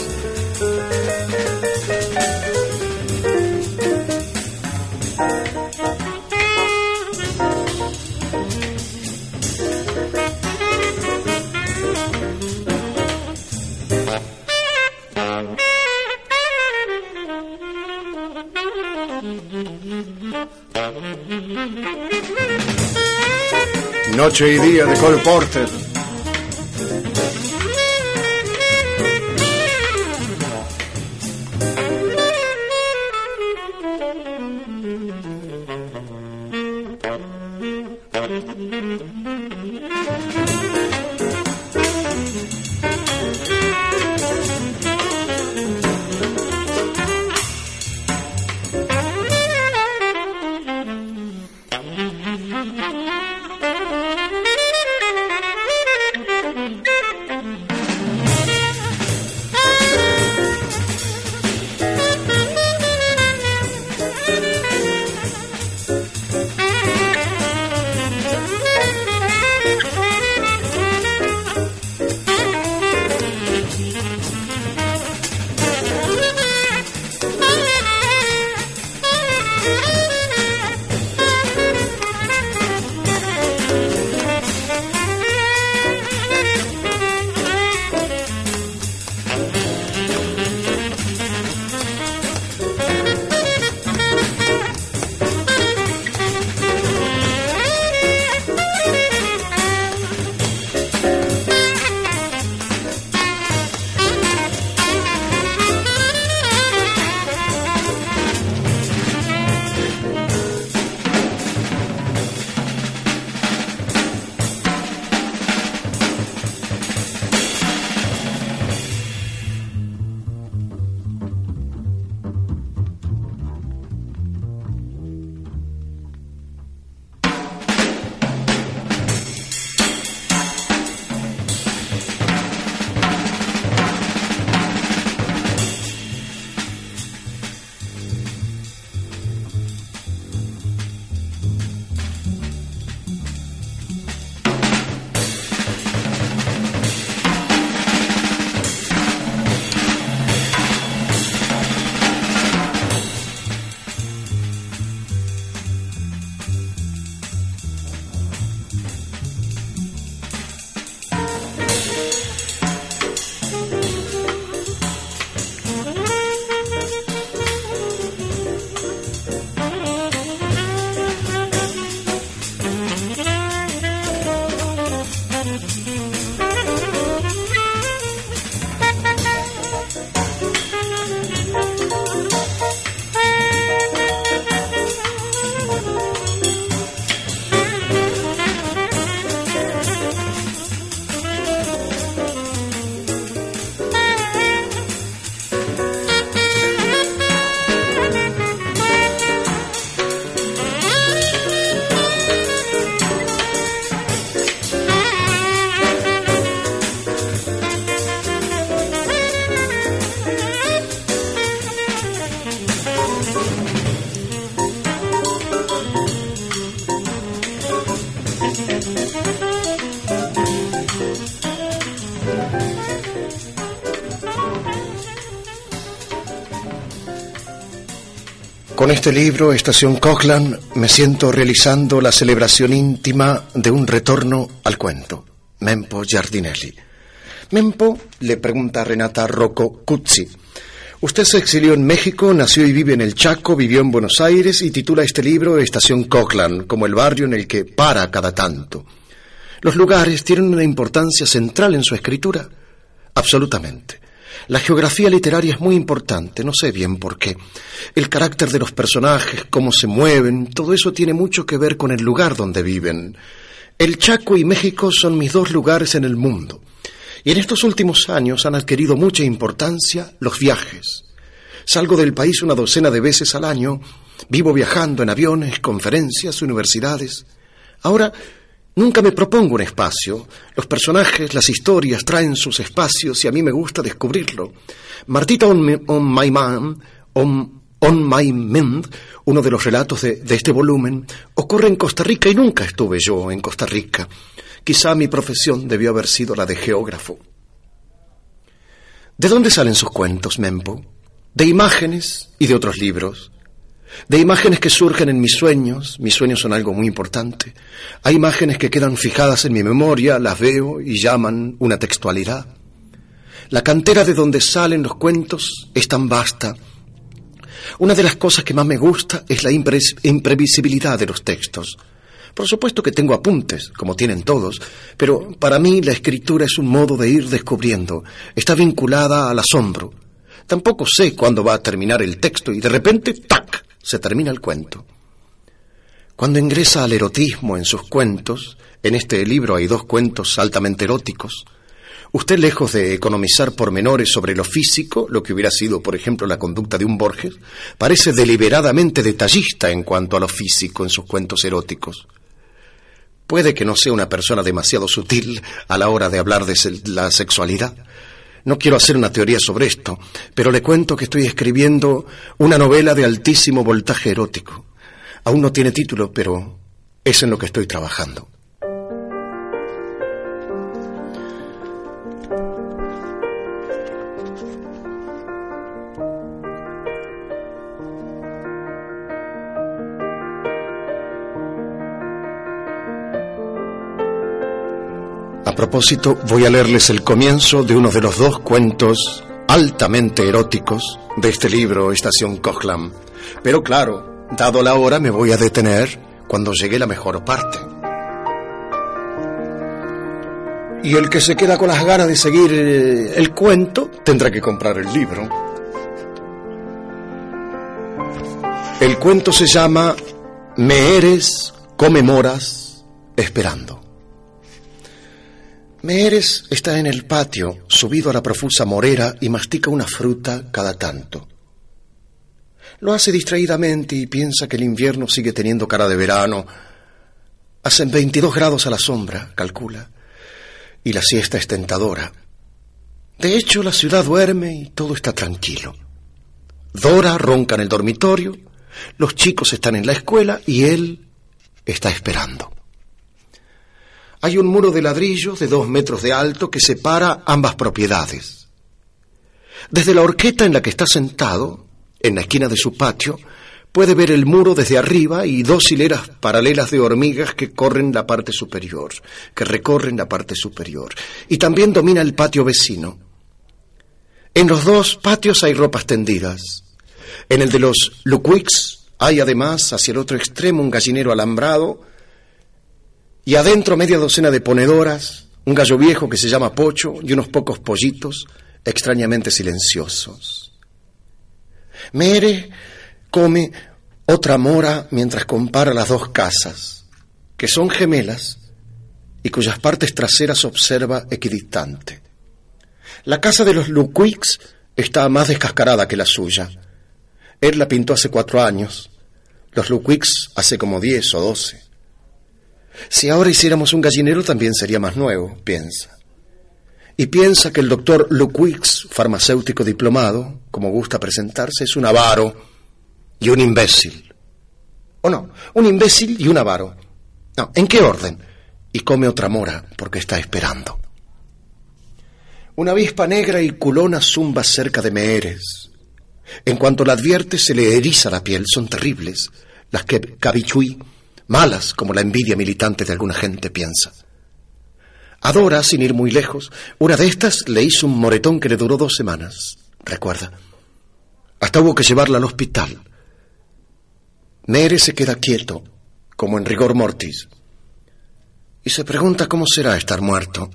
Noche 24.14 24.54
y 24.54 24.58
día 24.58 24.84
de 24.84 24.96
Cole 25.00 25.18
Porter. 25.18 25.82
Con 228.83 228.91
este 228.91 229.12
libro, 229.12 229.53
Estación 229.53 229.95
Cochlan, 229.95 230.59
me 230.74 230.89
siento 230.89 231.30
realizando 231.30 232.01
la 232.01 232.11
celebración 232.11 232.72
íntima 232.72 233.45
de 233.55 233.70
un 233.70 233.87
retorno 233.87 234.49
al 234.64 234.76
cuento. 234.76 235.24
Mempo 235.61 236.03
Giardinelli. 236.03 236.74
Mempo 237.53 237.97
le 238.18 238.39
pregunta 238.39 238.80
a 238.80 238.85
Renata 238.85 239.28
Rocco 239.28 239.85
Cuzzi. 239.85 240.26
Usted 241.01 241.22
se 241.22 241.39
exilió 241.39 241.74
en 241.74 241.85
México, 241.85 242.35
nació 242.35 242.66
y 242.66 242.72
vive 242.72 242.95
en 242.95 243.03
el 243.03 243.14
Chaco, 243.14 243.55
vivió 243.55 243.83
en 243.83 243.93
Buenos 243.93 244.20
Aires 244.20 244.62
y 244.62 244.72
titula 244.72 245.05
este 245.05 245.22
libro 245.22 245.59
Estación 245.59 246.03
Cochlan, 246.03 246.64
como 246.64 246.85
el 246.85 246.97
barrio 246.97 247.26
en 247.26 247.35
el 247.35 247.47
que 247.47 247.64
para 247.64 248.11
cada 248.11 248.35
tanto. 248.35 248.85
¿Los 249.61 249.76
lugares 249.76 250.24
tienen 250.24 250.53
una 250.53 250.64
importancia 250.64 251.24
central 251.24 251.76
en 251.76 251.85
su 251.85 251.95
escritura? 251.95 252.49
Absolutamente. 253.14 254.01
La 254.49 254.59
geografía 254.59 255.09
literaria 255.09 255.55
es 255.55 255.61
muy 255.61 255.74
importante, 255.74 256.45
no 256.45 256.53
sé 256.53 256.72
bien 256.72 256.97
por 256.97 257.18
qué. 257.18 257.36
El 257.95 258.09
carácter 258.09 258.51
de 258.51 258.59
los 258.59 258.72
personajes, 258.72 259.45
cómo 259.51 259.72
se 259.72 259.86
mueven, 259.86 260.49
todo 260.49 260.72
eso 260.74 260.93
tiene 260.93 261.12
mucho 261.12 261.47
que 261.47 261.57
ver 261.57 261.76
con 261.76 261.93
el 261.93 262.03
lugar 262.03 262.36
donde 262.36 262.62
viven. 262.62 263.16
El 263.78 263.99
Chaco 263.99 264.36
y 264.36 264.45
México 264.45 264.90
son 264.93 265.16
mis 265.16 265.32
dos 265.32 265.51
lugares 265.51 265.95
en 265.95 266.05
el 266.05 266.16
mundo. 266.16 266.61
Y 267.24 267.30
en 267.30 267.38
estos 267.38 267.62
últimos 267.62 268.09
años 268.09 268.45
han 268.47 268.55
adquirido 268.55 268.97
mucha 268.97 269.22
importancia 269.22 270.12
los 270.18 270.38
viajes. 270.38 271.05
Salgo 271.64 271.97
del 271.97 272.12
país 272.12 272.43
una 272.43 272.55
docena 272.55 272.90
de 272.90 273.01
veces 273.01 273.34
al 273.34 273.45
año, 273.45 273.80
vivo 274.28 274.53
viajando 274.53 275.03
en 275.03 275.11
aviones, 275.11 275.61
conferencias, 275.61 276.43
universidades. 276.43 277.24
Ahora 277.82 278.12
Nunca 278.75 279.03
me 279.03 279.12
propongo 279.12 279.57
un 279.57 279.61
espacio. 279.61 280.27
Los 280.57 280.66
personajes, 280.66 281.35
las 281.35 281.49
historias 281.49 282.05
traen 282.05 282.35
sus 282.37 282.59
espacios 282.61 283.23
y 283.25 283.29
a 283.29 283.33
mí 283.33 283.43
me 283.43 283.53
gusta 283.53 283.83
descubrirlo. 283.83 284.53
Martita 285.07 285.47
on, 285.47 286.14
My 286.14 286.31
Man, 286.31 286.79
on, 287.12 288.09
My 288.09 288.33
Mind, 288.33 288.87
uno 289.27 289.43
de 289.43 289.51
los 289.51 289.64
relatos 289.64 290.03
de, 290.03 290.16
de 290.16 290.35
este 290.35 290.53
volumen, 290.53 291.07
ocurre 291.35 291.68
en 291.68 291.77
Costa 291.77 292.03
Rica 292.03 292.31
y 292.31 292.35
nunca 292.35 292.64
estuve 292.64 292.99
yo 292.99 293.31
en 293.31 293.41
Costa 293.41 293.66
Rica. 293.66 294.09
Quizá 294.64 294.95
mi 294.95 295.09
profesión 295.09 295.68
debió 295.68 295.91
haber 295.91 296.07
sido 296.07 296.35
la 296.35 296.47
de 296.47 296.57
geógrafo. 296.57 297.18
¿De 299.18 299.29
dónde 299.29 299.51
salen 299.51 299.75
sus 299.75 299.91
cuentos, 299.91 300.39
Mempo? 300.39 300.83
De 301.35 301.45
imágenes 301.45 302.31
y 302.39 302.47
de 302.47 302.55
otros 302.55 302.79
libros. 302.79 303.32
De 304.09 304.18
imágenes 304.18 304.61
que 304.61 304.70
surgen 304.70 305.09
en 305.09 305.20
mis 305.20 305.36
sueños, 305.36 305.99
mis 306.01 306.14
sueños 306.14 306.40
son 306.40 306.53
algo 306.53 306.72
muy 306.72 306.86
importante. 306.86 307.55
Hay 308.03 308.16
imágenes 308.16 308.59
que 308.59 308.70
quedan 308.70 308.97
fijadas 308.97 309.45
en 309.45 309.53
mi 309.53 309.62
memoria, 309.62 310.18
las 310.18 310.38
veo 310.38 310.80
y 310.80 310.99
llaman 310.99 311.57
una 311.59 311.78
textualidad. 311.78 312.47
La 313.51 313.62
cantera 313.62 314.05
de 314.05 314.14
donde 314.14 314.40
salen 314.40 314.82
los 314.82 314.95
cuentos 314.95 315.68
es 315.74 315.86
tan 315.86 316.09
vasta. 316.09 316.57
Una 317.78 317.95
de 317.95 318.03
las 318.03 318.16
cosas 318.16 318.45
que 318.45 318.55
más 318.55 318.66
me 318.66 318.76
gusta 318.76 319.24
es 319.28 319.45
la 319.45 319.51
imprevisibilidad 319.51 320.99
de 320.99 321.07
los 321.07 321.22
textos. 321.22 321.76
Por 322.34 322.49
supuesto 322.49 322.82
que 322.82 322.93
tengo 322.93 323.12
apuntes, 323.12 323.68
como 323.68 323.95
tienen 323.95 324.22
todos, 324.22 324.61
pero 324.97 325.32
para 325.38 325.59
mí 325.59 325.82
la 325.82 325.93
escritura 325.93 326.47
es 326.47 326.57
un 326.57 326.66
modo 326.66 326.97
de 326.97 327.11
ir 327.11 327.28
descubriendo. 327.28 328.05
Está 328.34 328.55
vinculada 328.55 329.30
al 329.30 329.38
asombro. 329.38 329.93
Tampoco 330.47 330.86
sé 330.86 331.14
cuándo 331.14 331.45
va 331.45 331.55
a 331.55 331.62
terminar 331.62 332.03
el 332.03 332.18
texto 332.18 332.53
y 332.53 332.61
de 332.61 332.68
repente, 332.68 333.14
¡tac!, 333.14 333.64
se 333.83 333.99
termina 333.99 334.30
el 334.30 334.41
cuento. 334.41 334.85
Cuando 336.16 336.39
ingresa 336.39 336.85
al 336.85 336.93
erotismo 336.93 337.57
en 337.57 337.64
sus 337.64 337.83
cuentos, 337.83 338.57
en 338.83 338.95
este 338.95 339.24
libro 339.26 339.57
hay 339.57 339.66
dos 339.66 339.85
cuentos 339.85 340.39
altamente 340.39 340.85
eróticos, 340.85 341.45
usted 342.12 342.39
lejos 342.39 342.72
de 342.72 342.95
economizar 342.95 343.53
pormenores 343.53 344.12
sobre 344.12 344.37
lo 344.37 344.45
físico, 344.45 345.07
lo 345.09 345.22
que 345.22 345.33
hubiera 345.33 345.51
sido, 345.51 345.83
por 345.83 345.97
ejemplo, 345.97 346.26
la 346.26 346.39
conducta 346.39 346.78
de 346.78 346.85
un 346.85 346.99
Borges, 346.99 347.35
parece 347.78 348.12
deliberadamente 348.12 349.03
detallista 349.03 349.70
en 349.70 349.83
cuanto 349.83 350.16
a 350.16 350.20
lo 350.20 350.28
físico 350.28 350.85
en 350.85 350.91
sus 350.91 351.07
cuentos 351.07 351.45
eróticos. 351.45 352.07
Puede 353.26 353.55
que 353.55 353.64
no 353.64 353.76
sea 353.76 353.95
una 353.95 354.09
persona 354.09 354.43
demasiado 354.43 354.87
sutil 354.87 355.41
a 355.68 355.78
la 355.78 355.89
hora 355.89 356.11
de 356.11 356.18
hablar 356.18 356.45
de 356.45 356.55
la 356.85 357.11
sexualidad. 357.11 357.74
No 358.45 358.59
quiero 358.59 358.76
hacer 358.76 358.97
una 358.97 359.12
teoría 359.12 359.38
sobre 359.38 359.66
esto, 359.66 359.99
pero 360.34 360.51
le 360.51 360.62
cuento 360.62 360.97
que 360.97 361.05
estoy 361.05 361.26
escribiendo 361.26 362.07
una 362.38 362.59
novela 362.59 362.95
de 362.95 363.05
altísimo 363.05 363.62
voltaje 363.62 364.11
erótico. 364.11 364.66
Aún 365.24 365.40
no 365.40 365.53
tiene 365.53 365.70
título, 365.70 366.12
pero 366.12 366.59
es 367.05 367.22
en 367.22 367.30
lo 367.30 367.38
que 367.38 367.47
estoy 367.47 367.66
trabajando. 367.66 368.32
A 385.53 385.55
propósito, 385.55 386.18
voy 386.30 386.46
a 386.46 386.50
leerles 386.50 386.88
el 386.88 387.03
comienzo 387.03 387.62
de 387.62 387.76
uno 387.76 387.90
de 387.90 388.00
los 388.00 388.16
dos 388.16 388.38
cuentos 388.38 389.22
altamente 389.48 390.26
eróticos 390.26 390.98
de 391.18 391.28
este 391.28 391.50
libro, 391.50 391.92
Estación 391.92 392.38
Cochlam. 392.38 392.90
Pero 393.42 393.62
claro, 393.62 394.26
dado 394.30 394.62
la 394.62 394.76
hora, 394.76 394.98
me 394.98 395.11
voy 395.11 395.30
a 395.30 395.36
detener 395.36 396.00
cuando 396.26 396.55
llegue 396.55 396.78
la 396.78 396.86
mejor 396.86 397.22
parte. 397.22 397.59
Y 400.84 400.96
el 400.96 401.11
que 401.11 401.20
se 401.20 401.36
queda 401.36 401.59
con 401.59 401.68
las 401.68 401.84
ganas 401.84 402.09
de 402.09 402.16
seguir 402.16 402.50
eh, 402.50 403.12
el 403.16 403.34
cuento 403.34 403.90
tendrá 404.03 404.30
que 404.30 404.40
comprar 404.40 404.78
el 404.78 404.90
libro. 404.90 405.28
El 408.80 408.98
cuento 408.98 409.30
se 409.32 409.46
llama 409.46 409.94
Me 410.57 410.96
eres, 410.96 411.53
comemoras, 411.76 412.86
esperando. 413.16 413.72
Meeres 415.83 416.45
está 416.49 416.78
en 416.78 416.87
el 416.87 417.07
patio, 417.07 417.64
subido 417.66 418.09
a 418.09 418.12
la 418.12 418.22
profusa 418.22 418.64
morera 418.64 419.16
y 419.20 419.28
mastica 419.28 419.68
una 419.68 419.85
fruta 419.85 420.45
cada 420.53 420.74
tanto. 420.74 421.26
Lo 422.78 422.93
hace 422.93 423.11
distraídamente 423.11 423.97
y 423.97 424.07
piensa 424.07 424.49
que 424.49 424.57
el 424.57 424.62
invierno 424.62 425.09
sigue 425.09 425.33
teniendo 425.33 425.66
cara 425.66 425.89
de 425.89 425.97
verano. 425.97 426.47
Hacen 427.64 427.91
22 427.91 428.33
grados 428.33 428.66
a 428.66 428.70
la 428.70 428.78
sombra, 428.78 429.33
calcula, 429.35 429.91
y 430.85 430.93
la 430.93 431.03
siesta 431.03 431.37
es 431.37 431.49
tentadora. 431.49 432.12
De 433.18 433.37
hecho, 433.37 433.64
la 433.64 433.72
ciudad 433.72 434.05
duerme 434.05 434.55
y 434.55 434.70
todo 434.70 434.95
está 434.95 435.12
tranquilo. 435.12 435.74
Dora 436.72 437.18
ronca 437.18 437.57
en 437.57 437.62
el 437.62 437.68
dormitorio, 437.68 438.37
los 438.99 439.16
chicos 439.16 439.53
están 439.53 439.74
en 439.74 439.87
la 439.87 439.93
escuela 439.93 440.41
y 440.47 440.62
él 440.62 441.07
está 441.66 441.91
esperando. 441.91 442.53
Hay 444.23 444.39
un 444.39 444.47
muro 444.47 444.70
de 444.70 444.83
ladrillos 444.83 445.41
de 445.41 445.49
dos 445.49 445.68
metros 445.68 446.01
de 446.01 446.12
alto 446.12 446.49
que 446.49 446.61
separa 446.61 447.23
ambas 447.27 447.57
propiedades. 447.57 448.47
Desde 449.68 449.95
la 449.95 450.03
horqueta 450.03 450.45
en 450.45 450.53
la 450.53 450.62
que 450.62 450.70
está 450.70 450.87
sentado, 450.87 451.66
en 451.99 452.14
la 452.14 452.20
esquina 452.20 452.49
de 452.49 452.57
su 452.57 452.73
patio, 452.77 453.18
puede 453.73 453.95
ver 453.95 454.12
el 454.12 454.25
muro 454.25 454.55
desde 454.55 454.79
arriba 454.79 455.27
y 455.27 455.43
dos 455.43 455.73
hileras 455.73 456.09
paralelas 456.09 456.70
de 456.70 456.79
hormigas 456.79 457.35
que 457.35 457.53
corren 457.53 457.93
la 457.93 458.07
parte 458.07 458.33
superior, 458.33 458.93
que 459.35 459.45
recorren 459.45 459.97
la 459.97 460.09
parte 460.09 460.37
superior. 460.37 460.95
Y 461.29 461.39
también 461.39 461.73
domina 461.73 462.01
el 462.01 462.14
patio 462.14 462.45
vecino. 462.45 462.99
En 464.35 464.47
los 464.47 464.64
dos 464.64 464.97
patios 464.97 465.43
hay 465.43 465.55
ropas 465.55 465.85
tendidas. 465.85 466.62
En 467.29 467.43
el 467.43 467.51
de 467.51 467.59
los 467.59 468.01
Luquix 468.05 468.85
hay 468.99 469.18
además, 469.18 469.73
hacia 469.73 469.91
el 469.91 469.99
otro 469.99 470.16
extremo, 470.16 470.62
un 470.62 470.70
gallinero 470.70 471.11
alambrado 471.11 471.91
y 473.25 473.37
adentro 473.37 473.77
media 473.77 473.99
docena 473.99 474.31
de 474.31 474.41
ponedoras, 474.41 475.27
un 475.45 475.55
gallo 475.55 475.79
viejo 475.79 476.09
que 476.09 476.16
se 476.16 476.29
llama 476.29 476.55
Pocho 476.55 476.95
y 477.03 477.12
unos 477.12 477.29
pocos 477.29 477.59
pollitos 477.59 478.27
extrañamente 478.64 479.31
silenciosos. 479.31 480.53
Mere 481.93 482.51
come 483.11 483.53
otra 484.07 484.39
mora 484.39 484.89
mientras 484.91 485.25
compara 485.25 485.75
las 485.75 485.89
dos 485.89 486.09
casas, 486.09 486.87
que 487.37 487.49
son 487.49 487.70
gemelas 487.70 488.39
y 489.23 489.31
cuyas 489.31 489.59
partes 489.59 489.95
traseras 489.95 490.45
observa 490.45 491.07
equidistante. 491.11 492.03
La 493.05 493.20
casa 493.20 493.45
de 493.45 493.55
los 493.55 493.68
Luquix 493.68 494.41
está 494.77 495.09
más 495.09 495.29
descascarada 495.29 495.89
que 495.89 495.97
la 495.97 496.07
suya. 496.07 496.51
Él 497.41 497.59
la 497.59 497.68
pintó 497.68 497.95
hace 497.95 498.09
cuatro 498.09 498.43
años, 498.43 498.91
los 499.53 499.70
Luquix 499.70 500.31
hace 500.35 500.59
como 500.59 500.81
diez 500.81 501.12
o 501.14 501.20
doce. 501.20 501.72
Si 502.89 503.09
ahora 503.09 503.31
hiciéramos 503.31 503.73
un 503.73 503.81
gallinero 503.81 504.23
también 504.23 504.55
sería 504.55 504.79
más 504.79 504.97
nuevo, 504.97 505.37
piensa. 505.45 505.99
Y 506.97 507.07
piensa 507.07 507.53
que 507.53 507.61
el 507.61 507.68
doctor 507.68 508.07
Luquix, 508.11 508.87
farmacéutico 508.91 509.64
diplomado, 509.64 510.41
como 510.51 510.70
gusta 510.70 511.01
presentarse, 511.01 511.64
es 511.64 511.77
un 511.77 511.87
avaro 511.87 512.35
y 513.18 513.29
un 513.31 513.41
imbécil. 513.41 514.12
¿O 515.01 515.11
no? 515.11 515.31
Un 515.55 515.66
imbécil 515.66 516.20
y 516.20 516.29
un 516.29 516.39
avaro. 516.39 516.77
No, 517.37 517.51
¿en 517.55 517.66
qué 517.66 517.81
orden? 517.81 518.18
Y 518.73 518.81
come 518.81 519.09
otra 519.09 519.29
mora 519.29 519.64
porque 519.77 519.99
está 519.99 520.18
esperando. 520.18 520.79
Una 522.55 522.73
avispa 522.73 523.07
negra 523.07 523.41
y 523.41 523.51
culona 523.53 524.01
zumba 524.01 524.45
cerca 524.45 524.83
de 524.83 524.91
Meeres. 524.91 525.70
En 526.45 526.57
cuanto 526.57 526.85
la 526.85 526.93
advierte, 526.93 527.39
se 527.39 527.55
le 527.55 527.77
eriza 527.77 528.11
la 528.11 528.23
piel. 528.23 528.45
Son 528.47 528.68
terribles. 528.68 529.31
Las 529.70 529.85
que 529.85 530.01
Cabichuí 530.01 530.79
malas 531.27 531.75
como 531.75 531.95
la 531.95 532.01
envidia 532.01 532.37
militante 532.37 532.85
de 532.85 532.93
alguna 532.93 533.14
gente 533.14 533.51
piensa. 533.51 533.93
Adora, 535.20 535.62
sin 535.62 535.83
ir 535.83 535.95
muy 535.95 536.11
lejos, 536.11 536.51
una 536.79 536.97
de 536.97 537.07
estas 537.07 537.49
le 537.49 537.62
hizo 537.62 537.87
un 537.87 537.99
moretón 537.99 538.41
que 538.41 538.49
le 538.49 538.57
duró 538.57 538.77
dos 538.77 538.97
semanas, 538.97 539.57
recuerda. 539.85 540.33
Hasta 541.41 541.61
hubo 541.61 541.75
que 541.75 541.85
llevarla 541.85 542.18
al 542.18 542.25
hospital. 542.25 542.83
Mere 544.47 544.79
se 544.79 544.95
queda 544.95 545.14
quieto, 545.14 545.62
como 546.16 546.39
en 546.39 546.45
rigor 546.45 546.75
mortis, 546.75 547.29
y 548.64 548.70
se 548.70 548.85
pregunta 548.85 549.29
cómo 549.29 549.45
será 549.47 549.77
estar 549.77 550.01
muerto. 550.01 550.51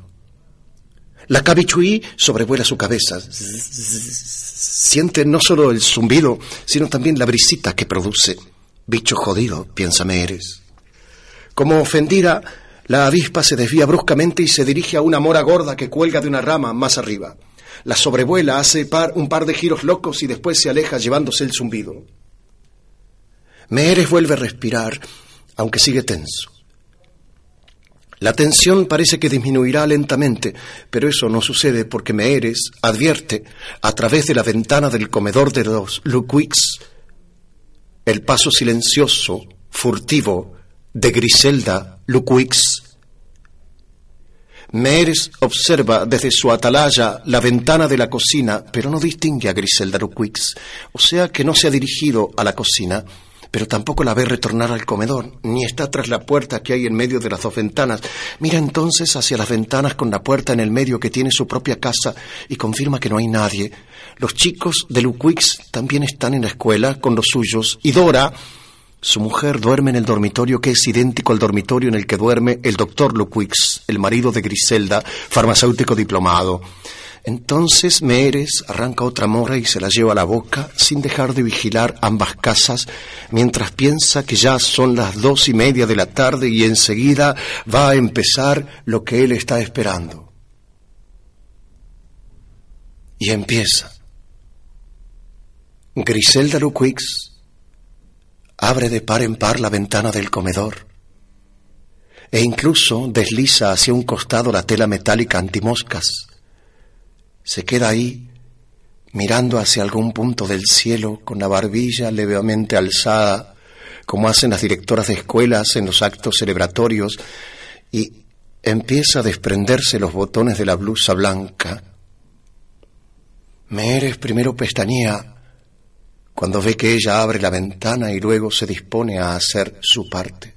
La 1.27 1.43
cabichuí 1.43 2.01
sobrevuela 2.15 2.63
su 2.63 2.77
cabeza. 2.77 3.19
Siente 3.19 5.25
no 5.25 5.39
solo 5.41 5.71
el 5.71 5.81
zumbido, 5.81 6.39
sino 6.65 6.87
también 6.87 7.19
la 7.19 7.25
brisita 7.25 7.75
que 7.75 7.85
produce. 7.85 8.37
Bicho 8.89 9.17
jodido, 9.17 9.67
piensa 9.73 10.05
Meres. 10.05 10.61
Como 11.53 11.81
ofendida, 11.81 12.41
la 12.85 13.05
avispa 13.05 13.43
se 13.43 13.57
desvía 13.57 13.85
bruscamente 13.85 14.43
y 14.43 14.47
se 14.47 14.63
dirige 14.63 14.95
a 14.95 15.01
una 15.01 15.19
mora 15.19 15.41
gorda 15.41 15.75
que 15.75 15.89
cuelga 15.89 16.21
de 16.21 16.29
una 16.29 16.39
rama 16.39 16.71
más 16.71 16.97
arriba. 16.97 17.35
La 17.83 17.97
sobrevuela, 17.97 18.59
hace 18.59 18.87
un 19.15 19.27
par 19.27 19.45
de 19.45 19.53
giros 19.53 19.83
locos 19.83 20.23
y 20.23 20.27
después 20.27 20.61
se 20.61 20.69
aleja 20.69 20.97
llevándose 20.97 21.43
el 21.43 21.51
zumbido. 21.51 22.05
Meeres 23.67 24.09
vuelve 24.09 24.35
a 24.35 24.37
respirar, 24.37 25.01
aunque 25.57 25.79
sigue 25.79 26.03
tenso. 26.03 26.49
La 28.19 28.31
tensión 28.31 28.85
parece 28.85 29.19
que 29.19 29.27
disminuirá 29.27 29.85
lentamente, 29.85 30.55
pero 30.89 31.09
eso 31.09 31.27
no 31.27 31.41
sucede 31.41 31.83
porque 31.83 32.13
Meeres 32.13 32.71
advierte, 32.81 33.43
a 33.81 33.91
través 33.91 34.27
de 34.27 34.33
la 34.33 34.43
ventana 34.43 34.89
del 34.89 35.09
comedor 35.09 35.51
de 35.51 35.65
los 35.65 36.01
Luquix, 36.05 36.79
el 38.07 38.21
paso 38.21 38.49
silencioso, 38.49 39.45
furtivo, 39.69 40.55
de 40.93 41.11
Griselda 41.11 41.99
Luquix. 42.05 42.81
Meeres 44.71 45.29
observa 45.41 46.05
desde 46.05 46.31
su 46.31 46.49
atalaya 46.49 47.21
la 47.25 47.41
ventana 47.41 47.85
de 47.85 47.97
la 47.97 48.09
cocina, 48.09 48.63
pero 48.63 48.89
no 48.89 48.97
distingue 48.97 49.49
a 49.49 49.53
Griselda 49.53 49.99
Luquix, 49.99 50.55
o 50.93 50.99
sea 50.99 51.27
que 51.27 51.43
no 51.43 51.53
se 51.53 51.67
ha 51.67 51.69
dirigido 51.69 52.31
a 52.37 52.45
la 52.45 52.55
cocina, 52.55 53.03
pero 53.51 53.67
tampoco 53.67 54.03
la 54.03 54.13
ve 54.13 54.25
retornar 54.25 54.71
al 54.71 54.85
comedor, 54.85 55.39
ni 55.43 55.63
está 55.63 55.89
tras 55.89 56.07
la 56.07 56.25
puerta 56.25 56.61
que 56.61 56.73
hay 56.73 56.85
en 56.85 56.93
medio 56.93 57.19
de 57.19 57.29
las 57.29 57.41
dos 57.41 57.55
ventanas. 57.55 58.01
Mira 58.39 58.57
entonces 58.57 59.15
hacia 59.15 59.37
las 59.37 59.49
ventanas 59.49 59.95
con 59.95 60.09
la 60.09 60.21
puerta 60.21 60.53
en 60.53 60.59
el 60.59 60.71
medio 60.71 60.99
que 60.99 61.09
tiene 61.09 61.31
su 61.31 61.47
propia 61.47 61.79
casa 61.79 62.15
y 62.49 62.55
confirma 62.55 62.99
que 62.99 63.09
no 63.09 63.17
hay 63.17 63.27
nadie. 63.27 63.71
Los 64.17 64.33
chicos 64.33 64.87
de 64.89 65.01
Luquix 65.01 65.59
también 65.71 66.03
están 66.03 66.33
en 66.33 66.41
la 66.41 66.47
escuela 66.47 66.99
con 66.99 67.15
los 67.15 67.25
suyos, 67.27 67.79
y 67.83 67.91
Dora, 67.91 68.33
su 68.99 69.19
mujer 69.19 69.59
duerme 69.59 69.91
en 69.91 69.97
el 69.97 70.05
dormitorio 70.05 70.59
que 70.59 70.71
es 70.71 70.87
idéntico 70.87 71.31
al 71.31 71.39
dormitorio 71.39 71.89
en 71.89 71.95
el 71.95 72.07
que 72.07 72.17
duerme 72.17 72.59
el 72.63 72.75
doctor 72.75 73.15
Luquix, 73.15 73.83
el 73.87 73.99
marido 73.99 74.31
de 74.31 74.41
Griselda, 74.41 75.01
farmacéutico 75.01 75.95
diplomado. 75.95 76.61
Entonces 77.27 78.01
Meeres 78.03 78.63
arranca 78.69 79.03
otra 79.03 79.27
mora 79.27 79.57
y 79.57 79.65
se 79.65 79.81
la 79.81 79.89
lleva 79.89 80.13
a 80.13 80.15
la 80.15 80.23
boca 80.23 80.71
sin 80.77 81.01
dejar 81.01 81.33
de 81.33 81.43
vigilar 81.43 81.97
ambas 81.99 82.37
casas 82.37 82.87
mientras 83.31 83.71
piensa 83.71 84.25
que 84.25 84.37
ya 84.37 84.57
son 84.59 84.95
las 84.95 85.19
dos 85.19 85.49
y 85.49 85.53
media 85.53 85.85
de 85.85 85.97
la 85.97 86.05
tarde 86.05 86.47
y 86.47 86.63
enseguida 86.63 87.35
va 87.67 87.89
a 87.89 87.95
empezar 87.95 88.81
lo 88.85 89.03
que 89.03 89.25
él 89.25 89.33
está 89.33 89.59
esperando. 89.59 90.31
Y 93.19 93.31
empieza. 93.31 93.91
Griselda 95.95 96.59
Luquix 96.59 97.33
abre 98.55 98.87
de 98.87 99.01
par 99.01 99.21
en 99.21 99.35
par 99.35 99.59
la 99.59 99.69
ventana 99.69 100.11
del 100.11 100.31
comedor 100.31 100.87
e 102.31 102.39
incluso 102.39 103.09
desliza 103.09 103.73
hacia 103.73 103.93
un 103.93 104.03
costado 104.03 104.49
la 104.49 104.63
tela 104.63 104.87
metálica 104.87 105.39
antimoscas. 105.39 106.26
Se 107.47 107.63
queda 107.63 107.87
ahí, 107.87 108.29
mirando 109.13 109.57
hacia 109.57 109.81
algún 109.81 110.11
punto 110.11 110.45
del 110.47 110.63
cielo 110.65 111.21
con 111.23 111.39
la 111.39 111.47
barbilla 111.47 112.11
levemente 112.11 112.75
alzada, 112.75 113.55
como 114.05 114.27
hacen 114.27 114.49
las 114.49 114.59
directoras 114.59 115.07
de 115.07 115.13
escuelas 115.13 115.77
en 115.77 115.85
los 115.85 116.01
actos 116.01 116.35
celebratorios, 116.39 117.17
y 117.89 118.25
empieza 118.61 119.19
a 119.19 119.23
desprenderse 119.23 119.97
los 119.97 120.11
botones 120.11 120.57
de 120.57 120.65
la 120.65 120.75
blusa 120.75 121.13
blanca. 121.13 121.81
Me 123.69 123.95
eres 123.95 124.17
primero 124.17 124.53
pestañea 124.53 125.35
cuando 126.33 126.61
ve 126.61 126.75
que 126.75 126.95
ella 126.95 127.21
abre 127.21 127.39
la 127.39 127.49
ventana 127.49 128.11
y 128.11 128.19
luego 128.19 128.51
se 128.51 128.65
dispone 128.65 129.19
a 129.19 129.37
hacer 129.37 129.79
su 129.81 130.09
parte. 130.09 130.53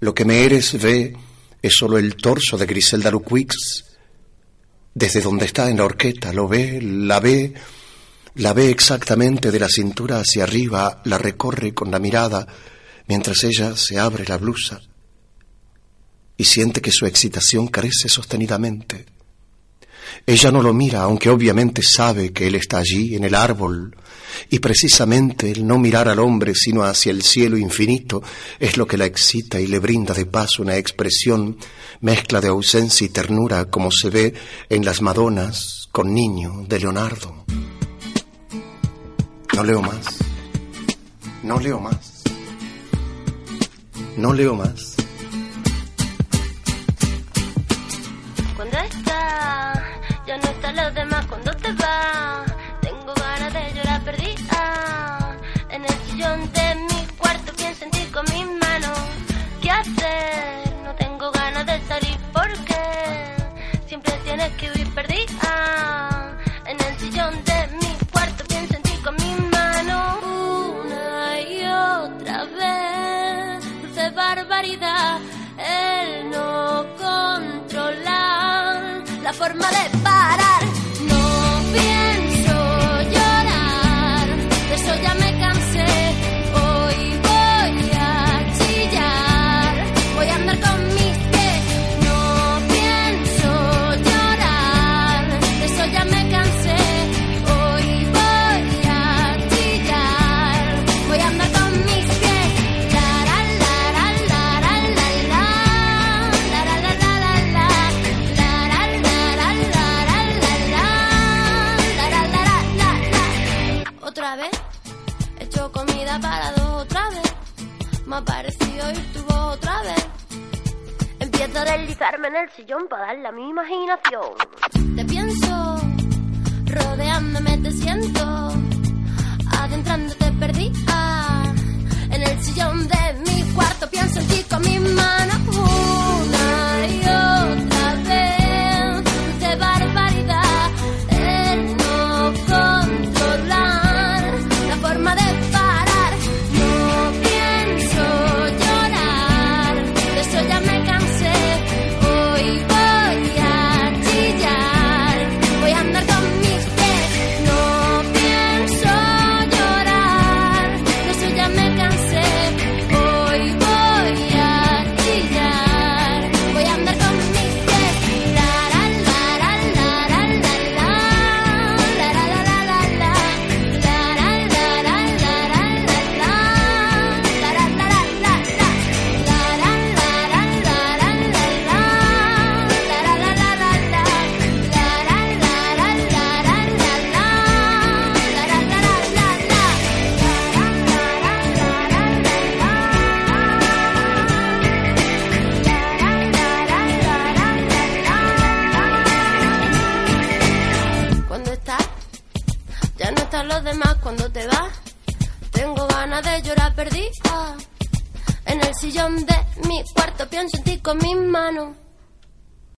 Lo 0.00 0.12
que 0.12 0.24
Meeres 0.24 0.72
ve 0.82 1.16
es 1.62 1.72
solo 1.72 1.98
el 1.98 2.16
torso 2.16 2.58
de 2.58 2.66
Griselda 2.66 3.12
Luquix, 3.12 3.87
desde 4.94 5.20
donde 5.20 5.46
está 5.46 5.70
en 5.70 5.76
la 5.76 5.84
horqueta, 5.84 6.32
lo 6.32 6.48
ve, 6.48 6.80
la 6.82 7.20
ve, 7.20 7.54
la 8.34 8.52
ve 8.52 8.70
exactamente 8.70 9.50
de 9.50 9.60
la 9.60 9.68
cintura 9.68 10.20
hacia 10.20 10.44
arriba, 10.44 11.02
la 11.04 11.18
recorre 11.18 11.74
con 11.74 11.90
la 11.90 11.98
mirada, 11.98 12.46
mientras 13.06 13.44
ella 13.44 13.76
se 13.76 13.98
abre 13.98 14.24
la 14.26 14.36
blusa 14.36 14.80
y 16.36 16.44
siente 16.44 16.80
que 16.80 16.92
su 16.92 17.04
excitación 17.06 17.66
crece 17.66 18.08
sostenidamente. 18.08 19.06
Ella 20.24 20.52
no 20.52 20.62
lo 20.62 20.72
mira, 20.72 21.02
aunque 21.02 21.30
obviamente 21.30 21.82
sabe 21.82 22.32
que 22.32 22.46
él 22.46 22.54
está 22.54 22.78
allí, 22.78 23.16
en 23.16 23.24
el 23.24 23.34
árbol, 23.34 23.96
y 24.50 24.58
precisamente 24.58 25.50
el 25.50 25.66
no 25.66 25.78
mirar 25.78 26.08
al 26.08 26.18
hombre 26.18 26.54
sino 26.54 26.82
hacia 26.82 27.10
el 27.10 27.22
cielo 27.22 27.56
infinito 27.56 28.22
es 28.58 28.76
lo 28.76 28.86
que 28.86 28.96
la 28.96 29.06
excita 29.06 29.60
y 29.60 29.66
le 29.66 29.78
brinda 29.78 30.14
de 30.14 30.26
paso 30.26 30.62
una 30.62 30.76
expresión 30.76 31.56
mezcla 32.00 32.40
de 32.40 32.48
ausencia 32.48 33.04
y 33.04 33.10
ternura 33.10 33.66
como 33.66 33.90
se 33.90 34.10
ve 34.10 34.34
en 34.68 34.84
las 34.84 35.02
Madonas 35.02 35.88
con 35.92 36.14
niño 36.14 36.64
de 36.68 36.78
Leonardo. 36.78 37.44
No 39.54 39.64
leo 39.64 39.82
más. 39.82 40.18
No 41.42 41.58
leo 41.58 41.80
más. 41.80 42.22
No 44.16 44.32
leo 44.32 44.54
más. 44.54 44.87
En 122.00 122.36
el 122.36 122.48
sillón 122.50 122.86
para 122.88 123.06
darle 123.06 123.26
a 123.26 123.32
mi 123.32 123.48
imaginación. 123.48 124.30
Te 124.94 125.04
pienso, 125.04 125.76
rodeándome 126.66 127.58
te 127.58 127.72
siento, 127.72 128.52
adentrándote 129.50 130.32
perdida. 130.38 131.42
En 132.10 132.22
el 132.22 132.44
sillón 132.44 132.86
de 132.86 133.14
mi 133.26 133.42
cuarto 133.52 133.90
pienso 133.90 134.20
en 134.20 134.28
ti 134.28 134.44
con 134.48 134.62
mi 134.62 134.78
mano 134.78 135.34
sillón 208.98 209.26
de 209.26 209.68
mi 209.68 209.82
cuarto 209.94 210.28
pienso 210.28 210.56
en 210.56 210.64
ti 210.64 210.78
con 210.78 210.98
mis 210.98 211.16
manos. 211.16 211.76